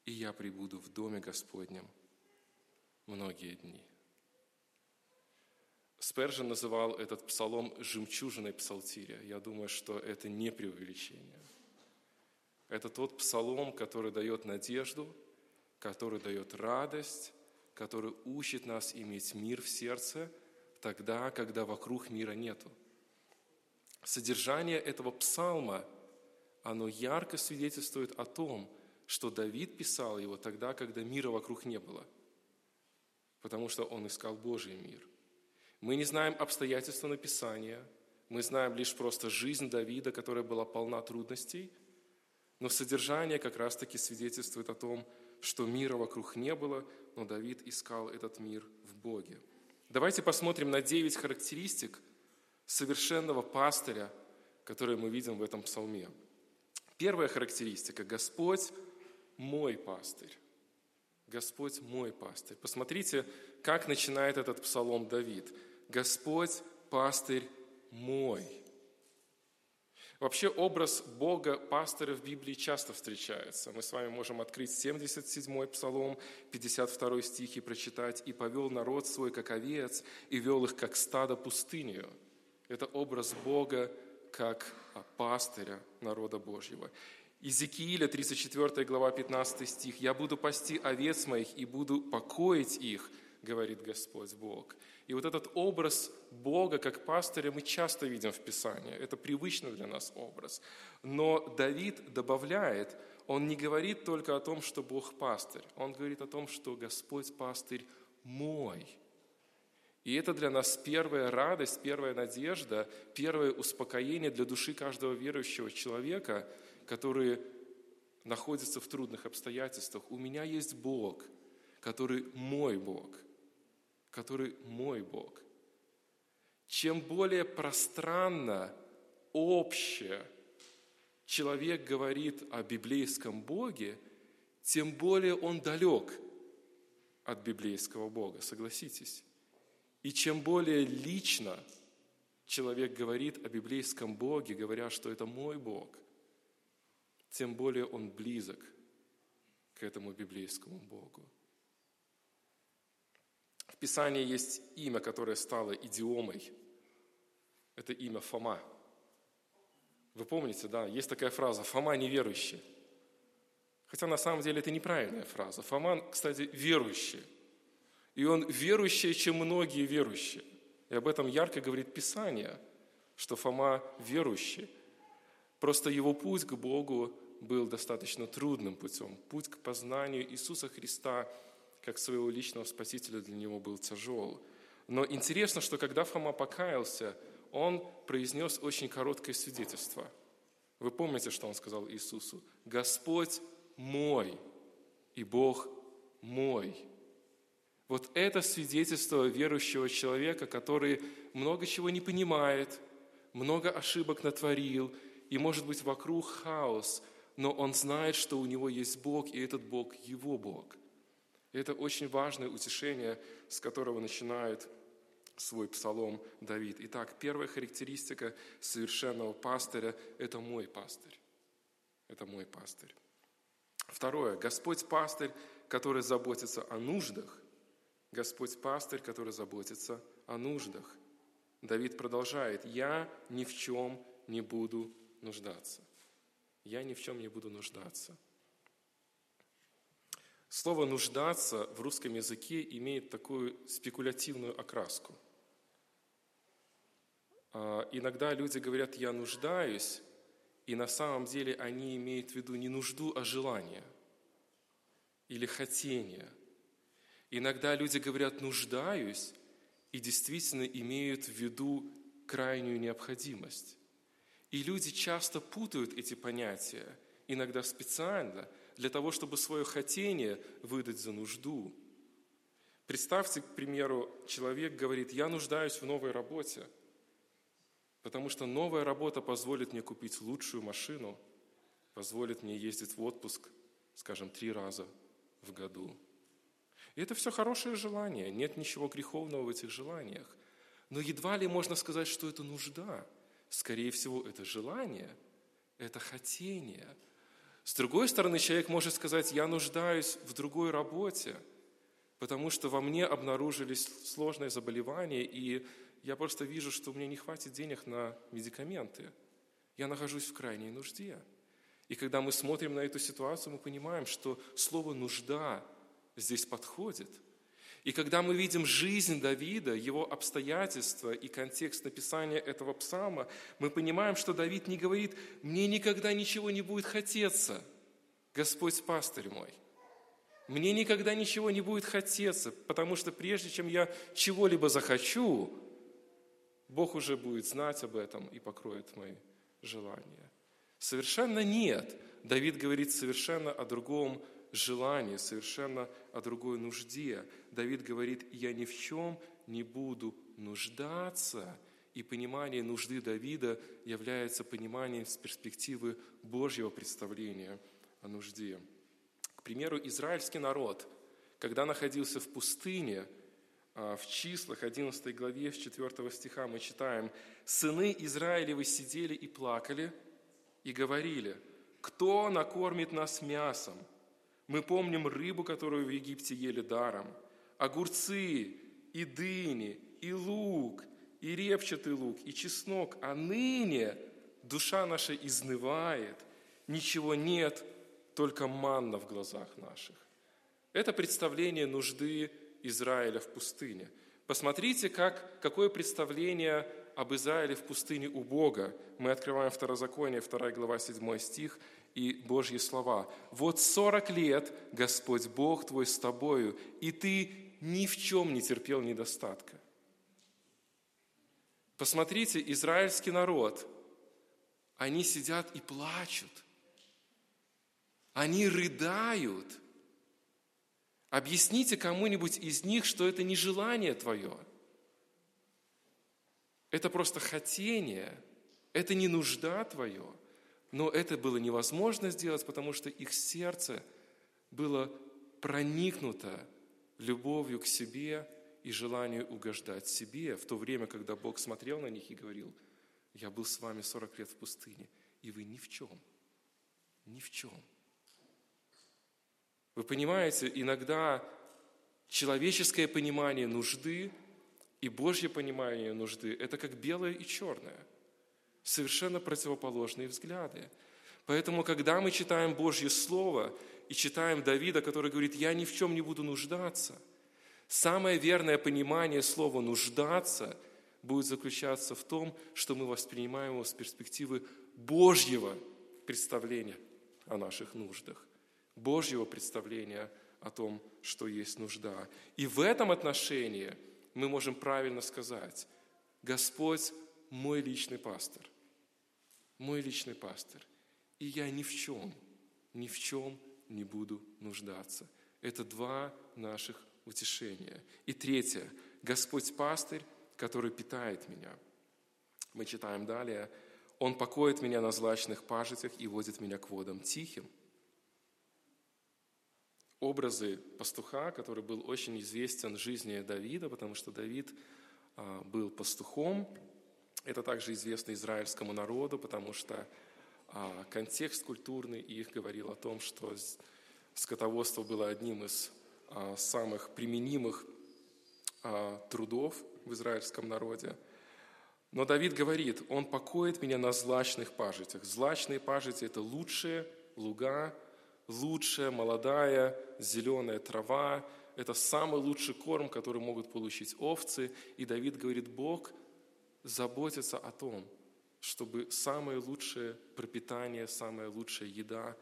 и 0.05 0.11
я 0.11 0.31
прибуду 0.33 0.79
в 0.79 0.89
доме 0.89 1.19
Господнем 1.19 1.87
многие 3.07 3.55
дни. 3.55 3.83
Спержин 5.99 6.47
называл 6.47 6.93
этот 6.93 7.25
псалом 7.25 7.73
«жемчужиной 7.79 8.53
псалтиря». 8.53 9.19
Я 9.21 9.39
думаю, 9.39 9.67
что 9.67 9.97
это 9.97 10.29
не 10.29 10.51
преувеличение. 10.51 11.41
Это 12.69 12.89
тот 12.89 13.17
псалом, 13.17 13.73
который 13.73 14.11
дает 14.11 14.45
надежду, 14.45 15.13
который 15.79 16.19
дает 16.19 16.53
радость, 16.53 17.33
который 17.73 18.13
учит 18.25 18.65
нас 18.65 18.93
иметь 18.95 19.33
мир 19.33 19.61
в 19.61 19.69
сердце 19.69 20.31
тогда, 20.81 21.31
когда 21.31 21.65
вокруг 21.65 22.09
мира 22.09 22.31
нету. 22.33 22.71
Содержание 24.03 24.79
этого 24.79 25.11
псалма, 25.11 25.85
оно 26.71 26.87
ярко 26.87 27.37
свидетельствует 27.37 28.11
о 28.19 28.25
том, 28.25 28.69
что 29.05 29.29
Давид 29.29 29.77
писал 29.77 30.19
его 30.19 30.37
тогда, 30.37 30.73
когда 30.73 31.03
мира 31.03 31.29
вокруг 31.29 31.65
не 31.65 31.79
было, 31.79 32.05
потому 33.41 33.69
что 33.69 33.83
он 33.83 34.07
искал 34.07 34.35
Божий 34.35 34.75
мир. 34.75 35.07
Мы 35.81 35.95
не 35.95 36.03
знаем 36.03 36.35
обстоятельства 36.39 37.07
написания, 37.07 37.83
мы 38.29 38.41
знаем 38.41 38.75
лишь 38.75 38.95
просто 38.95 39.29
жизнь 39.29 39.69
Давида, 39.69 40.11
которая 40.11 40.43
была 40.43 40.65
полна 40.65 41.01
трудностей– 41.01 41.71
но 42.59 42.69
содержание 42.69 43.39
как 43.39 43.57
раз-таки 43.57 43.97
свидетельствует 43.97 44.69
о 44.69 44.75
том, 44.75 45.05
что 45.41 45.65
мира 45.65 45.95
вокруг 45.95 46.35
не 46.35 46.55
было, 46.55 46.83
но 47.15 47.25
Давид 47.25 47.61
искал 47.67 48.09
этот 48.09 48.39
мир 48.39 48.63
в 48.83 48.95
Боге. 48.95 49.39
Давайте 49.89 50.21
посмотрим 50.21 50.71
на 50.71 50.81
девять 50.81 51.15
характеристик 51.15 51.99
совершенного 52.65 53.41
пастыря, 53.41 54.11
которые 54.63 54.97
мы 54.97 55.09
видим 55.09 55.37
в 55.37 55.43
этом 55.43 55.61
псалме. 55.61 56.09
Первая 56.97 57.27
характеристика– 57.27 58.03
Господь 58.05 58.71
мой 59.37 59.77
пастырь. 59.77 60.35
Господь 61.27 61.81
мой 61.81 62.11
пастырь. 62.11 62.57
Посмотрите, 62.57 63.25
как 63.61 63.87
начинает 63.87 64.37
этот 64.37 64.61
псалом 64.61 65.07
Давид. 65.07 65.53
Господь 65.89 66.63
пастырь 66.89 67.47
мой. 67.91 68.45
Вообще 70.19 70.47
образ 70.47 71.01
Бога, 71.01 71.57
пастыря 71.57 72.15
в 72.15 72.23
Библии 72.23 72.55
часто 72.55 72.91
встречается. 72.91 73.71
Мы 73.71 73.83
с 73.83 73.91
вами 73.91 74.07
можем 74.07 74.41
открыть 74.41 74.71
77-й 74.71 75.67
Псалом, 75.67 76.17
52 76.51 77.21
стих 77.21 77.57
и 77.57 77.59
прочитать 77.59 78.23
«И 78.25 78.33
повел 78.33 78.71
народ 78.71 79.05
свой, 79.05 79.31
как 79.31 79.51
овец, 79.51 80.03
и 80.31 80.39
вел 80.39 80.65
их, 80.65 80.75
как 80.75 80.95
стадо 80.95 81.35
пустынью». 81.35 82.09
Это 82.67 82.87
образ 82.87 83.35
Бога, 83.45 83.91
как 84.31 84.73
пастыря 85.17 85.79
народа 86.01 86.39
Божьего. 86.39 86.89
Иезекииля, 87.41 88.07
34 88.07 88.85
глава, 88.85 89.11
15 89.11 89.69
стих. 89.69 90.01
«Я 90.01 90.13
буду 90.13 90.37
пасти 90.37 90.79
овец 90.83 91.27
моих 91.27 91.55
и 91.55 91.65
буду 91.65 92.01
покоить 92.01 92.77
их, 92.77 93.11
говорит 93.43 93.81
Господь 93.81 94.33
Бог». 94.33 94.75
И 95.07 95.13
вот 95.13 95.23
этот 95.23 95.49
образ 95.53 96.11
Бога 96.31 96.77
как 96.77 97.05
пастыря 97.05 97.51
мы 97.51 97.61
часто 97.61 98.07
видим 98.07 98.31
в 98.31 98.39
Писании. 98.39 98.93
Это 98.93 99.15
привычный 99.15 99.71
для 99.71 99.87
нас 99.87 100.11
образ. 100.15 100.61
Но 101.01 101.39
Давид 101.57 102.13
добавляет, 102.13 102.97
он 103.25 103.47
не 103.47 103.55
говорит 103.55 104.03
только 104.03 104.35
о 104.35 104.39
том, 104.39 104.61
что 104.61 104.83
Бог 104.83 105.13
пастырь. 105.13 105.63
Он 105.75 105.93
говорит 105.93 106.21
о 106.21 106.27
том, 106.27 106.47
что 106.47 106.75
Господь 106.75 107.35
пастырь 107.37 107.85
мой. 108.23 108.85
И 110.07 110.15
это 110.15 110.33
для 110.33 110.49
нас 110.49 110.77
первая 110.77 111.29
радость, 111.29 111.81
первая 111.83 112.15
надежда, 112.15 112.87
первое 113.13 113.51
успокоение 113.51 114.31
для 114.31 114.45
души 114.45 114.73
каждого 114.73 115.13
верующего 115.13 115.69
человека, 115.69 116.47
который 116.87 117.39
находится 118.23 118.79
в 118.79 118.87
трудных 118.87 119.25
обстоятельствах. 119.25 120.09
У 120.09 120.17
меня 120.17 120.43
есть 120.43 120.75
Бог, 120.75 121.23
который 121.81 122.25
мой 122.33 122.77
Бог– 122.77 123.09
который 124.17 124.55
мой 124.65 125.03
Бог. 125.03 125.39
Чем 126.65 127.01
более 127.01 127.45
пространно, 127.45 128.75
общее 129.31 130.25
человек 131.23 131.87
говорит 131.87 132.43
о 132.49 132.63
библейском 132.63 133.43
Боге, 133.43 133.95
тем 134.63 134.91
более 134.91 135.35
он 135.35 135.61
далек 135.61 136.11
от 137.25 137.43
библейского 137.43 138.09
Бога, 138.09 138.41
согласитесь. 138.41 139.23
И 140.07 140.13
чем 140.13 140.39
более 140.39 140.85
лично 140.85 141.61
человек 142.45 142.93
говорит 142.93 143.45
о 143.45 143.49
библейском 143.49 144.15
Боге, 144.15 144.55
говоря, 144.55 144.89
что 144.89 145.11
это 145.11 145.25
мой 145.25 145.57
Бог, 145.57 145.89
тем 147.29 147.55
более 147.55 147.83
он 147.83 148.09
близок 148.11 148.57
к 149.73 149.83
этому 149.83 150.13
библейскому 150.13 150.79
Богу. 150.79 151.27
В 153.67 153.75
Писании 153.75 154.23
есть 154.23 154.61
имя, 154.77 155.01
которое 155.01 155.35
стало 155.35 155.73
идиомой. 155.73 156.53
Это 157.75 157.91
имя 157.91 158.21
Фома. 158.21 158.63
Вы 160.13 160.23
помните, 160.23 160.69
да, 160.69 160.85
есть 160.85 161.09
такая 161.09 161.31
фраза 161.31 161.63
«Фома 161.63 161.97
неверующий». 161.97 162.63
Хотя 163.87 164.07
на 164.07 164.15
самом 164.15 164.41
деле 164.41 164.59
это 164.59 164.71
неправильная 164.71 165.25
фраза. 165.25 165.61
Фома, 165.63 166.01
кстати, 166.09 166.43
верующий. 166.53 167.25
И 168.17 168.25
он 168.25 168.45
верующий, 168.49 169.13
чем 169.13 169.37
многие 169.37 169.85
верующие. 169.85 170.43
И 170.89 170.95
об 170.95 171.07
этом 171.07 171.27
ярко 171.27 171.61
говорит 171.61 171.93
Писание, 171.93 172.59
что 173.15 173.37
Фома 173.37 173.81
верующий. 173.99 174.69
Просто 175.61 175.89
его 175.89 176.13
путь 176.13 176.43
к 176.43 176.53
Богу 176.53 177.13
был 177.39 177.65
достаточно 177.67 178.27
трудным 178.27 178.75
путем. 178.75 179.15
Путь 179.29 179.47
к 179.47 179.57
познанию 179.59 180.29
Иисуса 180.29 180.67
Христа– 180.67 181.25
как 181.87 181.97
своего 181.97 182.29
личного 182.29 182.65
спасителя 182.65 183.21
для 183.21 183.33
него 183.33 183.61
был 183.61 183.77
тяжел. 183.77 184.41
Но 184.87 185.05
интересно, 185.05 185.61
что 185.61 185.77
когда 185.77 186.03
Фома 186.03 186.33
покаялся, 186.33 187.15
он 187.53 187.81
произнес 188.05 188.59
очень 188.61 188.89
короткое 188.89 189.31
свидетельство. 189.31 190.05
Вы 190.79 190.91
помните, 190.91 191.29
что 191.29 191.47
он 191.47 191.53
сказал 191.53 191.89
Иисусу? 191.89 192.43
«Господь 192.65 193.39
мой 193.77 194.37
и 195.15 195.23
Бог 195.23 195.69
мой». 196.19 196.75
Вот 197.87 198.09
это 198.13 198.41
свидетельство 198.41 199.25
верующего 199.25 199.87
человека, 199.87 200.45
который 200.45 201.01
много 201.33 201.65
чего 201.65 201.89
не 201.89 202.01
понимает, 202.01 202.79
много 203.33 203.69
ошибок 203.69 204.23
натворил, 204.23 204.93
и 205.29 205.37
может 205.37 205.65
быть 205.65 205.83
вокруг 205.83 206.27
хаос, 206.27 207.03
но 207.35 207.51
он 207.51 207.73
знает, 207.73 208.15
что 208.15 208.39
у 208.39 208.45
него 208.45 208.67
есть 208.69 209.01
Бог, 209.01 209.29
и 209.29 209.39
этот 209.39 209.61
Бог 209.61 209.95
его 209.95 210.37
Бог. 210.37 210.75
Это 211.53 211.73
очень 211.73 212.07
важное 212.07 212.49
утешение, 212.49 213.19
с 213.47 213.59
которого 213.59 213.99
начинает 213.99 214.67
свой 215.37 215.67
псалом 215.67 216.21
Давид. 216.41 216.77
Итак, 216.79 217.15
первая 217.19 217.47
характеристика 217.47 218.35
совершенного 218.59 219.33
пастыря– 219.33 219.95
это 220.17 220.39
мой 220.39 220.67
пастырь. 220.67 221.17
Это 222.07 222.25
мой 222.25 222.45
пастырь. 222.45 222.93
Второе. 223.87 224.35
Господь 224.35 224.87
пастырь, 224.87 225.31
который 225.67 226.01
заботится 226.01 226.65
о 226.69 226.79
нуждах. 226.79 227.37
Господь 228.17 228.59
пастырь, 228.59 228.99
который 228.99 229.31
заботится 229.31 230.03
о 230.25 230.39
нуждах. 230.39 230.97
Давид 231.61 231.97
продолжает. 231.97 232.65
«Я 232.65 233.07
ни 233.29 233.43
в 233.43 233.53
чем 233.53 234.03
не 234.27 234.41
буду 234.41 234.91
нуждаться». 235.21 235.83
Я 236.63 236.81
ни 236.81 236.95
в 236.95 236.99
чем 236.99 237.19
не 237.19 237.27
буду 237.27 237.51
нуждаться. 237.51 238.17
Слово 240.49 240.85
«нуждаться» 240.85 241.67
в 241.75 241.81
русском 241.81 242.15
языке 242.15 242.67
имеет 242.77 243.11
такую 243.11 243.55
спекулятивную 243.69 244.59
окраску. 244.59 245.13
А, 247.53 247.87
иногда 247.91 248.33
люди 248.33 248.57
говорят 248.57 248.95
«я 248.95 249.13
нуждаюсь», 249.13 250.01
и 250.65 250.73
на 250.73 250.87
самом 250.87 251.25
деле 251.25 251.53
они 251.57 251.95
имеют 251.97 252.31
в 252.31 252.35
виду 252.35 252.55
не 252.55 252.67
нужду, 252.67 253.13
а 253.15 253.23
желание 253.23 253.83
или 255.27 255.45
хотение. 255.45 256.27
Иногда 257.29 257.75
люди 257.75 257.97
говорят 257.97 258.41
«нуждаюсь» 258.41 259.33
и 259.91 259.99
действительно 259.99 260.63
имеют 260.63 261.25
в 261.25 261.31
виду 261.31 261.91
крайнюю 262.25 262.79
необходимость. 262.79 263.77
И 264.51 264.63
люди 264.63 264.91
часто 264.91 265.41
путают 265.41 265.93
эти 265.93 266.13
понятия, 266.13 266.97
иногда 267.27 267.63
специально, 267.63 268.47
для 268.77 268.89
того, 268.89 269.11
чтобы 269.11 269.37
свое 269.37 269.65
хотение 269.65 270.39
выдать 270.61 270.99
за 270.99 271.11
нужду. 271.11 271.75
Представьте, 272.85 273.41
к 273.41 273.55
примеру, 273.55 274.09
человек 274.27 274.75
говорит, 274.75 275.11
я 275.11 275.27
нуждаюсь 275.27 275.81
в 275.81 275.85
новой 275.85 276.11
работе– 276.11 276.65
Потому 278.07 278.29
что 278.29 278.45
новая 278.45 278.85
работа 278.85 279.21
позволит 279.21 279.73
мне 279.73 279.81
купить 279.81 280.21
лучшую 280.21 280.63
машину, 280.63 281.19
позволит 281.93 282.41
мне 282.41 282.55
ездить 282.55 282.95
в 282.95 283.03
отпуск, 283.03 283.49
скажем, 283.95 284.29
три 284.29 284.49
раза 284.49 284.87
в 285.41 285.51
году. 285.51 285.93
И 286.97 287.01
это 287.01 287.13
все 287.13 287.29
хорошее 287.29 287.75
желание, 287.75 288.31
нет 288.31 288.57
ничего 288.57 288.87
греховного 288.87 289.43
в 289.43 289.49
этих 289.49 289.69
желаниях. 289.69 290.25
Но 290.89 290.99
едва 290.99 291.37
ли 291.37 291.47
можно 291.47 291.75
сказать, 291.75 292.07
что 292.07 292.27
это 292.27 292.41
нужда. 292.41 293.05
Скорее 293.49 293.91
всего, 293.91 294.23
это 294.23 294.43
желание, 294.43 295.15
это 295.77 295.99
хотение. 295.99 296.87
С 297.63 297.75
другой 297.75 298.09
стороны, 298.09 298.39
человек 298.39 298.67
может 298.67 298.95
сказать, 298.95 299.31
я 299.31 299.45
нуждаюсь 299.45 300.17
в 300.23 300.33
другой 300.33 300.71
работе, 300.71 301.35
потому 302.17 302.49
что 302.49 302.67
во 302.67 302.81
мне 302.81 303.05
обнаружились 303.05 303.87
сложные 304.03 304.49
заболевания, 304.49 305.23
и 305.23 305.67
я 306.01 306.15
просто 306.15 306.45
вижу, 306.45 306.71
что 306.71 306.89
у 306.89 306.93
меня 306.95 307.05
не 307.05 307.15
хватит 307.15 307.53
денег 307.53 307.85
на 307.85 308.17
медикаменты. 308.31 309.11
Я 309.77 309.87
нахожусь 309.87 310.25
в 310.25 310.33
крайней 310.33 310.71
нужде. 310.71 311.19
И 311.89 311.95
когда 311.95 312.21
мы 312.21 312.31
смотрим 312.31 312.73
на 312.73 312.79
эту 312.79 312.97
ситуацию, 312.97 313.53
мы 313.53 313.59
понимаем, 313.59 314.07
что 314.07 314.41
слово 314.55 314.95
«нужда» 314.95 315.63
здесь 316.17 316.45
подходит. 316.45 317.09
И 317.83 317.93
когда 317.93 318.21
мы 318.21 318.35
видим 318.35 318.65
жизнь 318.65 319.21
Давида, 319.21 319.73
его 319.73 320.11
обстоятельства 320.11 321.11
и 321.11 321.29
контекст 321.29 321.85
написания 321.85 322.37
этого 322.37 322.73
псалма, 322.73 323.29
мы 323.59 323.69
понимаем, 323.69 324.17
что 324.17 324.33
Давид 324.33 324.67
не 324.67 324.77
говорит 324.77 325.15
«мне 325.41 325.67
никогда 325.67 326.11
ничего 326.11 326.51
не 326.51 326.61
будет 326.61 326.85
хотеться, 326.85 327.63
Господь 328.33 328.83
пастырь 328.83 329.29
мой». 329.29 329.53
Мне 330.49 330.71
никогда 330.73 331.13
ничего 331.13 331.51
не 331.51 331.61
будет 331.61 331.85
хотеться, 331.85 332.51
потому 332.51 332.95
что 332.95 333.11
прежде 333.11 333.49
чем 333.49 333.67
я 333.67 333.93
чего-либо 334.13 334.69
захочу, 334.69 335.53
Бог 336.69 336.95
уже 336.95 337.17
будет 337.17 337.45
знать 337.45 337.83
об 337.83 337.95
этом 337.95 338.27
и 338.27 338.39
покроет 338.39 338.95
мои 338.95 339.15
желания. 339.61 340.31
Совершенно 340.79 341.43
нет. 341.43 341.95
Давид 342.23 342.57
говорит 342.57 342.91
совершенно 342.91 343.51
о 343.51 343.65
другом 343.65 344.21
желании, 344.51 345.17
совершенно 345.17 345.89
о 346.13 346.21
другой 346.21 346.59
нужде. 346.59 347.25
Давид 347.51 347.83
говорит, 347.83 348.25
я 348.31 348.53
ни 348.53 348.65
в 348.65 348.77
чем 348.77 349.19
не 349.47 349.63
буду 349.63 350.15
нуждаться. 350.37 351.59
И 351.93 352.03
понимание 352.03 352.61
нужды 352.61 353.01
Давида 353.01 353.59
является 353.85 354.43
пониманием 354.43 355.05
с 355.05 355.17
перспективы 355.17 355.97
Божьего 356.21 356.69
представления 356.69 357.59
о 358.01 358.07
нужде. 358.07 358.59
К 359.35 359.41
примеру, 359.41 359.79
израильский 359.83 360.39
народ, 360.39 360.87
когда 361.39 361.65
находился 361.65 362.19
в 362.19 362.27
пустыне, 362.27 363.05
а, 363.73 363.95
в 363.95 364.07
числах 364.07 364.63
11 364.63 365.15
главе, 365.15 365.51
с 365.51 365.57
4 365.57 366.11
стиха 366.11 366.47
мы 366.47 366.59
читаем, 366.59 367.11
«Сыны 367.45 367.95
Израилевы 367.97 368.63
сидели 368.63 369.13
и 369.13 369.27
плакали, 369.27 369.91
и 370.63 370.73
говорили, 370.73 371.37
кто 371.81 372.29
накормит 372.29 372.91
нас 372.91 373.21
мясом? 373.21 373.77
Мы 374.47 374.61
помним 374.61 375.07
рыбу, 375.07 375.43
которую 375.43 375.85
в 375.85 375.89
Египте 375.89 376.33
ели 376.33 376.61
даром, 376.61 377.07
огурцы, 377.57 378.55
и 378.93 379.05
дыни, 379.05 379.79
и 380.01 380.13
лук, 380.13 380.83
и 381.21 381.35
репчатый 381.35 381.93
лук, 381.93 382.17
и 382.23 382.33
чеснок, 382.33 382.97
а 383.01 383.13
ныне 383.13 383.97
душа 384.43 384.85
наша 384.85 385.13
изнывает, 385.13 386.15
ничего 386.67 387.13
нет, 387.15 387.63
только 388.15 388.47
манна 388.47 388.97
в 388.97 389.07
глазах 389.07 389.49
наших». 389.57 389.95
Это 390.73 390.93
представление 390.93 391.65
нужды 391.65 392.31
Израиля 392.63 393.19
в 393.19 393.27
пустыне. 393.27 393.89
Посмотрите, 394.25 394.89
как, 394.89 395.39
какое 395.41 395.69
представление 395.69 396.67
об 396.95 397.13
Израиле 397.13 397.55
в 397.55 397.61
пустыне 397.61 398.07
у 398.07 398.23
Бога. 398.23 398.75
Мы 398.97 399.11
открываем 399.11 399.51
Второзаконие, 399.51 400.21
2 400.21 400.51
глава, 400.51 400.79
7 400.79 401.17
стих, 401.19 401.59
и 401.95 402.13
Божьи 402.13 402.57
слова. 402.57 403.11
«Вот 403.31 403.59
сорок 403.59 404.09
лет 404.09 404.53
Господь 404.71 405.27
Бог 405.27 405.65
твой 405.65 405.85
с 405.85 405.97
тобою, 405.97 406.57
и 406.81 406.91
ты 406.91 407.55
ни 407.61 407.85
в 407.85 407.97
чем 407.97 408.33
не 408.33 408.41
терпел 408.41 408.81
недостатка». 408.81 409.59
Посмотрите, 411.77 412.43
израильский 412.51 413.11
народ, 413.11 413.67
они 414.77 415.03
сидят 415.03 415.55
и 415.55 415.59
плачут. 415.59 416.31
Они 418.13 418.47
рыдают– 418.47 419.59
Объясните 421.09 421.77
кому-нибудь 421.77 422.37
из 422.37 422.63
них, 422.63 422.85
что 422.85 423.07
это 423.07 423.23
не 423.23 423.35
желание 423.35 423.93
твое. 423.93 424.37
Это 426.69 426.89
просто 426.89 427.19
хотение, 427.19 428.21
это 428.73 428.93
не 428.93 429.07
нужда 429.07 429.63
твое. 429.63 430.05
Но 430.77 430.89
это 430.89 431.17
было 431.17 431.37
невозможно 431.37 432.11
сделать, 432.11 432.45
потому 432.45 432.71
что 432.71 432.89
их 432.89 433.11
сердце 433.11 433.81
было 434.51 434.91
проникнуто 435.41 436.47
любовью 436.99 437.59
к 437.59 437.65
себе 437.65 438.29
и 438.61 438.71
желанию 438.71 439.25
угождать 439.27 439.87
себе, 439.87 440.35
в 440.35 440.45
то 440.45 440.55
время, 440.55 440.85
когда 440.85 441.15
Бог 441.15 441.39
смотрел 441.39 441.79
на 441.79 441.87
них 441.87 442.11
и 442.11 442.15
говорил, 442.15 442.53
«Я 443.15 443.31
был 443.31 443.43
с 443.43 443.59
вами 443.59 443.81
40 443.81 444.19
лет 444.19 444.29
в 444.29 444.35
пустыне, 444.35 444.87
и 445.23 445.31
вы 445.31 445.45
ни 445.45 445.57
в 445.57 445.67
чем, 445.67 445.99
ни 447.07 447.19
в 447.19 447.31
чем 447.31 447.51
вы 449.73 449.83
понимаете, 449.83 450.51
иногда 450.55 451.23
человеческое 452.07 452.87
понимание 452.87 453.45
нужды 453.47 454.11
и 454.81 454.89
Божье 454.89 455.29
понимание 455.29 455.93
нужды– 455.93 456.35
это 456.39 456.57
как 456.57 456.75
белое 456.79 457.13
и 457.13 457.23
черное. 457.23 457.77
Совершенно 458.67 459.21
противоположные 459.21 460.09
взгляды. 460.09 460.69
Поэтому, 461.25 461.63
когда 461.63 462.01
мы 462.01 462.11
читаем 462.11 462.53
Божье 462.53 462.89
Слово 462.89 463.57
и 463.87 463.93
читаем 463.93 464.43
Давида, 464.43 464.81
который 464.81 465.09
говорит, 465.09 465.35
я 465.35 465.53
ни 465.53 465.63
в 465.63 465.73
чем 465.73 465.95
не 465.95 466.01
буду 466.01 466.21
нуждаться, 466.21 467.01
самое 467.69 468.17
верное 468.19 468.57
понимание 468.57 469.21
слова 469.21 469.61
«нуждаться» 469.61 470.57
будет 471.01 471.27
заключаться 471.27 471.95
в 471.95 472.03
том, 472.03 472.35
что 472.53 472.75
мы 472.75 472.85
воспринимаем 472.87 473.53
его 473.53 473.63
с 473.63 473.71
перспективы 473.71 474.45
Божьего 474.75 475.57
представления 476.05 476.75
о 477.25 477.37
наших 477.37 477.73
нуждах. 477.73 478.27
Божьего 478.75 479.23
представления 479.23 480.11
о 480.41 480.51
том, 480.51 480.81
что 481.01 481.27
есть 481.27 481.57
нужда. 481.57 482.09
И 482.35 482.45
в 482.45 482.59
этом 482.59 482.91
отношении 482.91 483.73
мы 484.13 484.27
можем 484.27 484.55
правильно 484.55 484.99
сказать, 484.99 485.69
Господь 486.21 486.91
мой 487.29 487.61
личный 487.61 487.97
пастор, 487.97 488.43
мой 489.57 489.81
личный 489.81 490.15
пастор, 490.15 490.65
и 491.19 491.25
я 491.25 491.49
ни 491.49 491.63
в 491.63 491.73
чем, 491.73 492.13
ни 492.73 492.87
в 492.87 492.97
чем 492.97 493.39
не 493.69 493.83
буду 493.83 494.21
нуждаться. 494.39 495.07
Это 495.41 495.63
два 495.63 496.13
наших 496.35 496.85
утешение. 497.05 497.83
И 498.05 498.13
третье. 498.13 498.71
Господь 499.03 499.55
пастырь, 499.55 500.03
который 500.35 500.71
питает 500.71 501.27
меня. 501.29 501.57
Мы 502.53 502.65
читаем 502.65 503.05
далее. 503.05 503.49
Он 503.99 504.15
покоит 504.15 504.61
меня 504.61 504.81
на 504.81 504.91
злачных 504.91 505.43
пажитях 505.43 505.91
и 505.97 506.07
водит 506.07 506.41
меня 506.41 506.57
к 506.57 506.69
водам 506.69 506.99
тихим. 506.99 507.49
Образы 509.99 510.57
пастуха, 510.77 511.31
который 511.31 511.63
был 511.63 511.83
очень 511.89 512.19
известен 512.19 512.75
в 512.75 512.79
жизни 512.79 513.21
Давида, 513.21 513.69
потому 513.69 513.95
что 513.95 514.11
Давид 514.11 514.53
а, 515.15 515.41
был 515.41 515.71
пастухом. 515.71 516.47
Это 517.27 517.43
также 517.43 517.73
известно 517.73 518.13
израильскому 518.13 518.71
народу, 518.71 519.19
потому 519.19 519.51
что 519.51 519.85
а, 520.47 520.85
контекст 520.89 521.43
культурный 521.43 521.99
их 521.99 522.31
говорил 522.31 522.71
о 522.71 522.75
том, 522.75 523.01
что 523.01 523.35
скотоводство 524.13 524.83
было 524.83 525.09
одним 525.09 525.43
из 525.43 525.69
а, 526.07 526.37
самых 526.37 526.89
применимых 526.91 527.65
трудов 529.09 529.55
в 529.85 529.93
израильском 529.93 530.47
народе. 530.47 530.95
Но 531.91 532.05
Давид 532.05 532.33
говорит, 532.33 532.81
он 532.89 533.05
покоит 533.05 533.61
меня 533.61 533.77
на 533.77 533.91
злачных 533.91 534.53
пажитях. 534.53 535.03
Злачные 535.03 535.59
пажити– 535.59 536.05
это 536.05 536.21
лучшие 536.21 536.87
луга, 537.17 537.75
лучшая 538.27 538.89
молодая 538.89 539.77
зеленая 539.99 540.59
трава, 540.59 541.25
это 541.57 541.73
самый 541.73 542.21
лучший 542.21 542.55
корм, 542.55 542.87
который 542.87 543.21
могут 543.21 543.51
получить 543.51 543.95
овцы. 543.99 544.51
И 544.77 544.85
Давид 544.85 545.17
говорит, 545.17 545.49
Бог 545.49 545.91
заботится 546.67 547.37
о 547.37 547.51
том, 547.51 547.87
чтобы 548.39 548.91
самое 548.91 549.39
лучшее 549.39 549.93
пропитание, 550.15 550.87
самая 550.87 551.29
лучшая 551.29 551.69
еда 551.69 552.15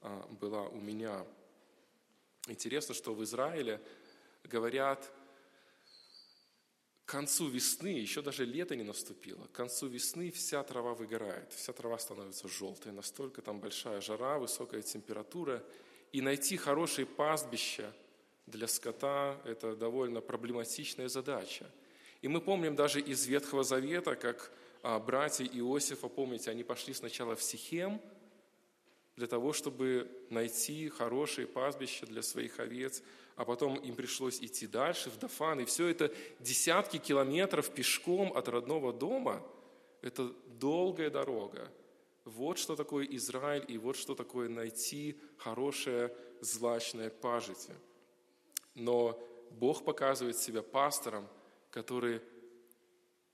а, 0.00 0.26
была 0.40 0.62
у 0.68 0.80
меня. 0.80 1.24
Интересно, 2.48 2.94
что 2.94 3.14
в 3.14 3.22
Израиле 3.22 3.80
говорят, 4.44 5.10
к 7.04 7.12
концу 7.12 7.48
весны, 7.48 7.88
еще 7.88 8.22
даже 8.22 8.44
лето 8.44 8.74
не 8.74 8.82
наступило, 8.82 9.46
к 9.46 9.52
концу 9.52 9.86
весны 9.86 10.30
вся 10.30 10.62
трава 10.62 10.94
выгорает, 10.94 11.52
вся 11.52 11.72
трава 11.72 11.98
становится 11.98 12.48
желтой, 12.48 12.92
настолько 12.92 13.42
там 13.42 13.60
большая 13.60 14.00
жара, 14.00 14.38
высокая 14.38 14.82
температура, 14.82 15.64
и 16.10 16.20
найти 16.20 16.56
хорошие 16.56 17.06
пастбища 17.06 17.94
для 18.46 18.66
скота– 18.66 19.40
это 19.44 19.76
довольно 19.76 20.20
проблематичная 20.20 21.08
задача. 21.08 21.70
И 22.22 22.28
мы 22.28 22.40
помним 22.40 22.76
даже 22.76 23.00
из 23.00 23.26
Ветхого 23.26 23.64
Завета, 23.64 24.14
как 24.14 24.52
а, 24.82 24.98
братья 24.98 25.44
Иосифа, 25.44 26.08
помните, 26.08 26.50
они 26.50 26.62
пошли 26.62 26.94
сначала 26.94 27.34
в 27.34 27.42
Сихем 27.42 28.00
для 29.16 29.26
того, 29.26 29.52
чтобы 29.52 30.08
найти 30.30 30.88
хорошие 30.88 31.46
пастбища 31.46 32.06
для 32.06 32.22
своих 32.22 32.60
овец, 32.60 33.02
а 33.36 33.44
потом 33.44 33.74
им 33.76 33.94
пришлось 33.94 34.40
идти 34.40 34.66
дальше, 34.66 35.10
в 35.10 35.18
Дафан. 35.18 35.60
И 35.60 35.64
все 35.64 35.88
это 35.88 36.12
десятки 36.38 36.96
километров 36.96 37.70
пешком 37.70 38.36
от 38.36 38.48
родного 38.48 38.92
дома– 38.92 39.44
это 40.02 40.32
долгая 40.46 41.10
дорога. 41.10 41.70
Вот 42.24 42.58
что 42.58 42.76
такое 42.76 43.04
Израиль, 43.06 43.64
и 43.66 43.78
вот 43.78 43.96
что 43.96 44.14
такое 44.14 44.48
найти 44.48 45.18
хорошее 45.38 46.14
злачное 46.40 47.10
пажитие. 47.10 47.76
Но 48.74 49.20
Бог 49.50 49.84
показывает 49.84 50.36
себя 50.36 50.62
пастором, 50.62 51.28
который 51.72 52.20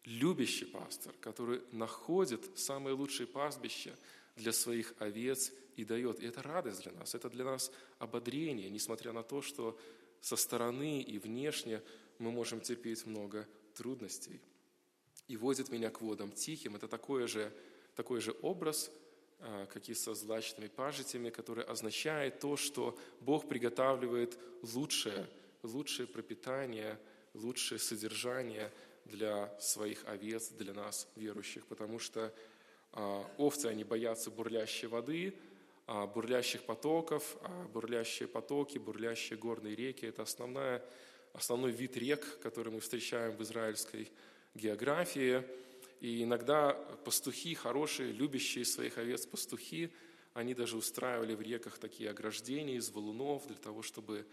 любящий 0.05 0.65
пастор, 0.65 1.13
который 1.21 1.61
находит 1.73 2.59
самые 2.59 2.95
лучшие 2.95 3.27
пастбища 3.27 3.95
для 4.37 4.53
своих 4.53 4.95
овец 4.99 5.53
и 5.77 5.85
дает. 5.85 6.21
И 6.21 6.27
это 6.27 6.43
радость 6.43 6.83
для 6.85 6.93
нас, 6.93 7.15
это 7.15 7.29
для 7.29 7.45
нас 7.45 7.71
ободрение, 7.99 8.71
несмотря 8.71 9.13
на 9.13 9.23
то, 9.23 9.43
что 9.43 9.79
со 10.23 10.37
стороны 10.37 11.03
и 11.03 11.19
внешне 11.19 11.83
мы 12.19 12.31
можем 12.31 12.61
терпеть 12.61 13.05
много 13.05 13.47
трудностей. 13.75 14.41
И 15.27 15.37
водит 15.37 15.69
меня 15.69 15.91
к 15.91 16.01
водам 16.01 16.33
тихим. 16.33 16.77
Это 16.77 16.89
такой 16.89 17.27
же, 17.27 17.53
такой 17.95 18.21
же 18.21 18.35
образ, 18.41 18.91
а, 19.41 19.67
как 19.67 19.89
и 19.89 19.95
со 19.95 20.15
злачными 20.15 20.69
пажитями, 20.69 21.31
который 21.31 21.65
означает 21.65 22.41
то, 22.41 22.57
что 22.57 22.99
Бог 23.21 23.49
приготавливает 23.49 24.39
лучшее, 24.63 25.29
лучшее 25.63 26.07
пропитание, 26.07 26.99
лучшее 27.35 27.79
содержание 27.79 28.73
для 29.05 29.55
своих 29.61 30.05
овец, 30.07 30.49
для 30.51 30.75
нас, 30.75 31.09
верующих, 31.17 31.67
потому 31.67 31.99
что 31.99 32.33
а, 32.93 33.25
овцы, 33.39 33.67
они 33.67 33.85
боятся 33.85 34.31
бурлящей 34.31 34.89
воды, 34.89 35.35
а, 35.87 36.07
бурлящих 36.07 36.63
потоков, 36.63 37.37
а 37.43 37.69
бурлящие 37.69 38.29
потоки, 38.29 38.79
бурлящие 38.79 39.39
горные 39.39 39.75
реки– 39.75 40.07
это 40.07 40.23
основная, 40.23 40.85
основной 41.33 41.73
вид 41.73 41.97
рек, 41.97 42.39
который 42.41 42.73
мы 42.73 42.81
встречаем 42.81 43.33
в 43.37 43.43
израильской 43.43 44.11
географии– 44.55 45.43
и 46.01 46.23
иногда 46.23 46.75
пастухи, 47.05 47.55
хорошие, 47.55 48.13
любящие 48.13 48.65
своих 48.65 48.99
овец 48.99 49.27
пастухи, 49.27 49.91
они 50.33 50.55
даже 50.55 50.77
устраивали 50.77 51.35
в 51.35 51.41
реках 51.41 51.79
такие 51.79 52.11
ограждения 52.11 52.77
из 52.77 52.91
валунов 52.91 53.47
для 53.49 53.57
того, 53.57 53.83
чтобы 53.83 54.25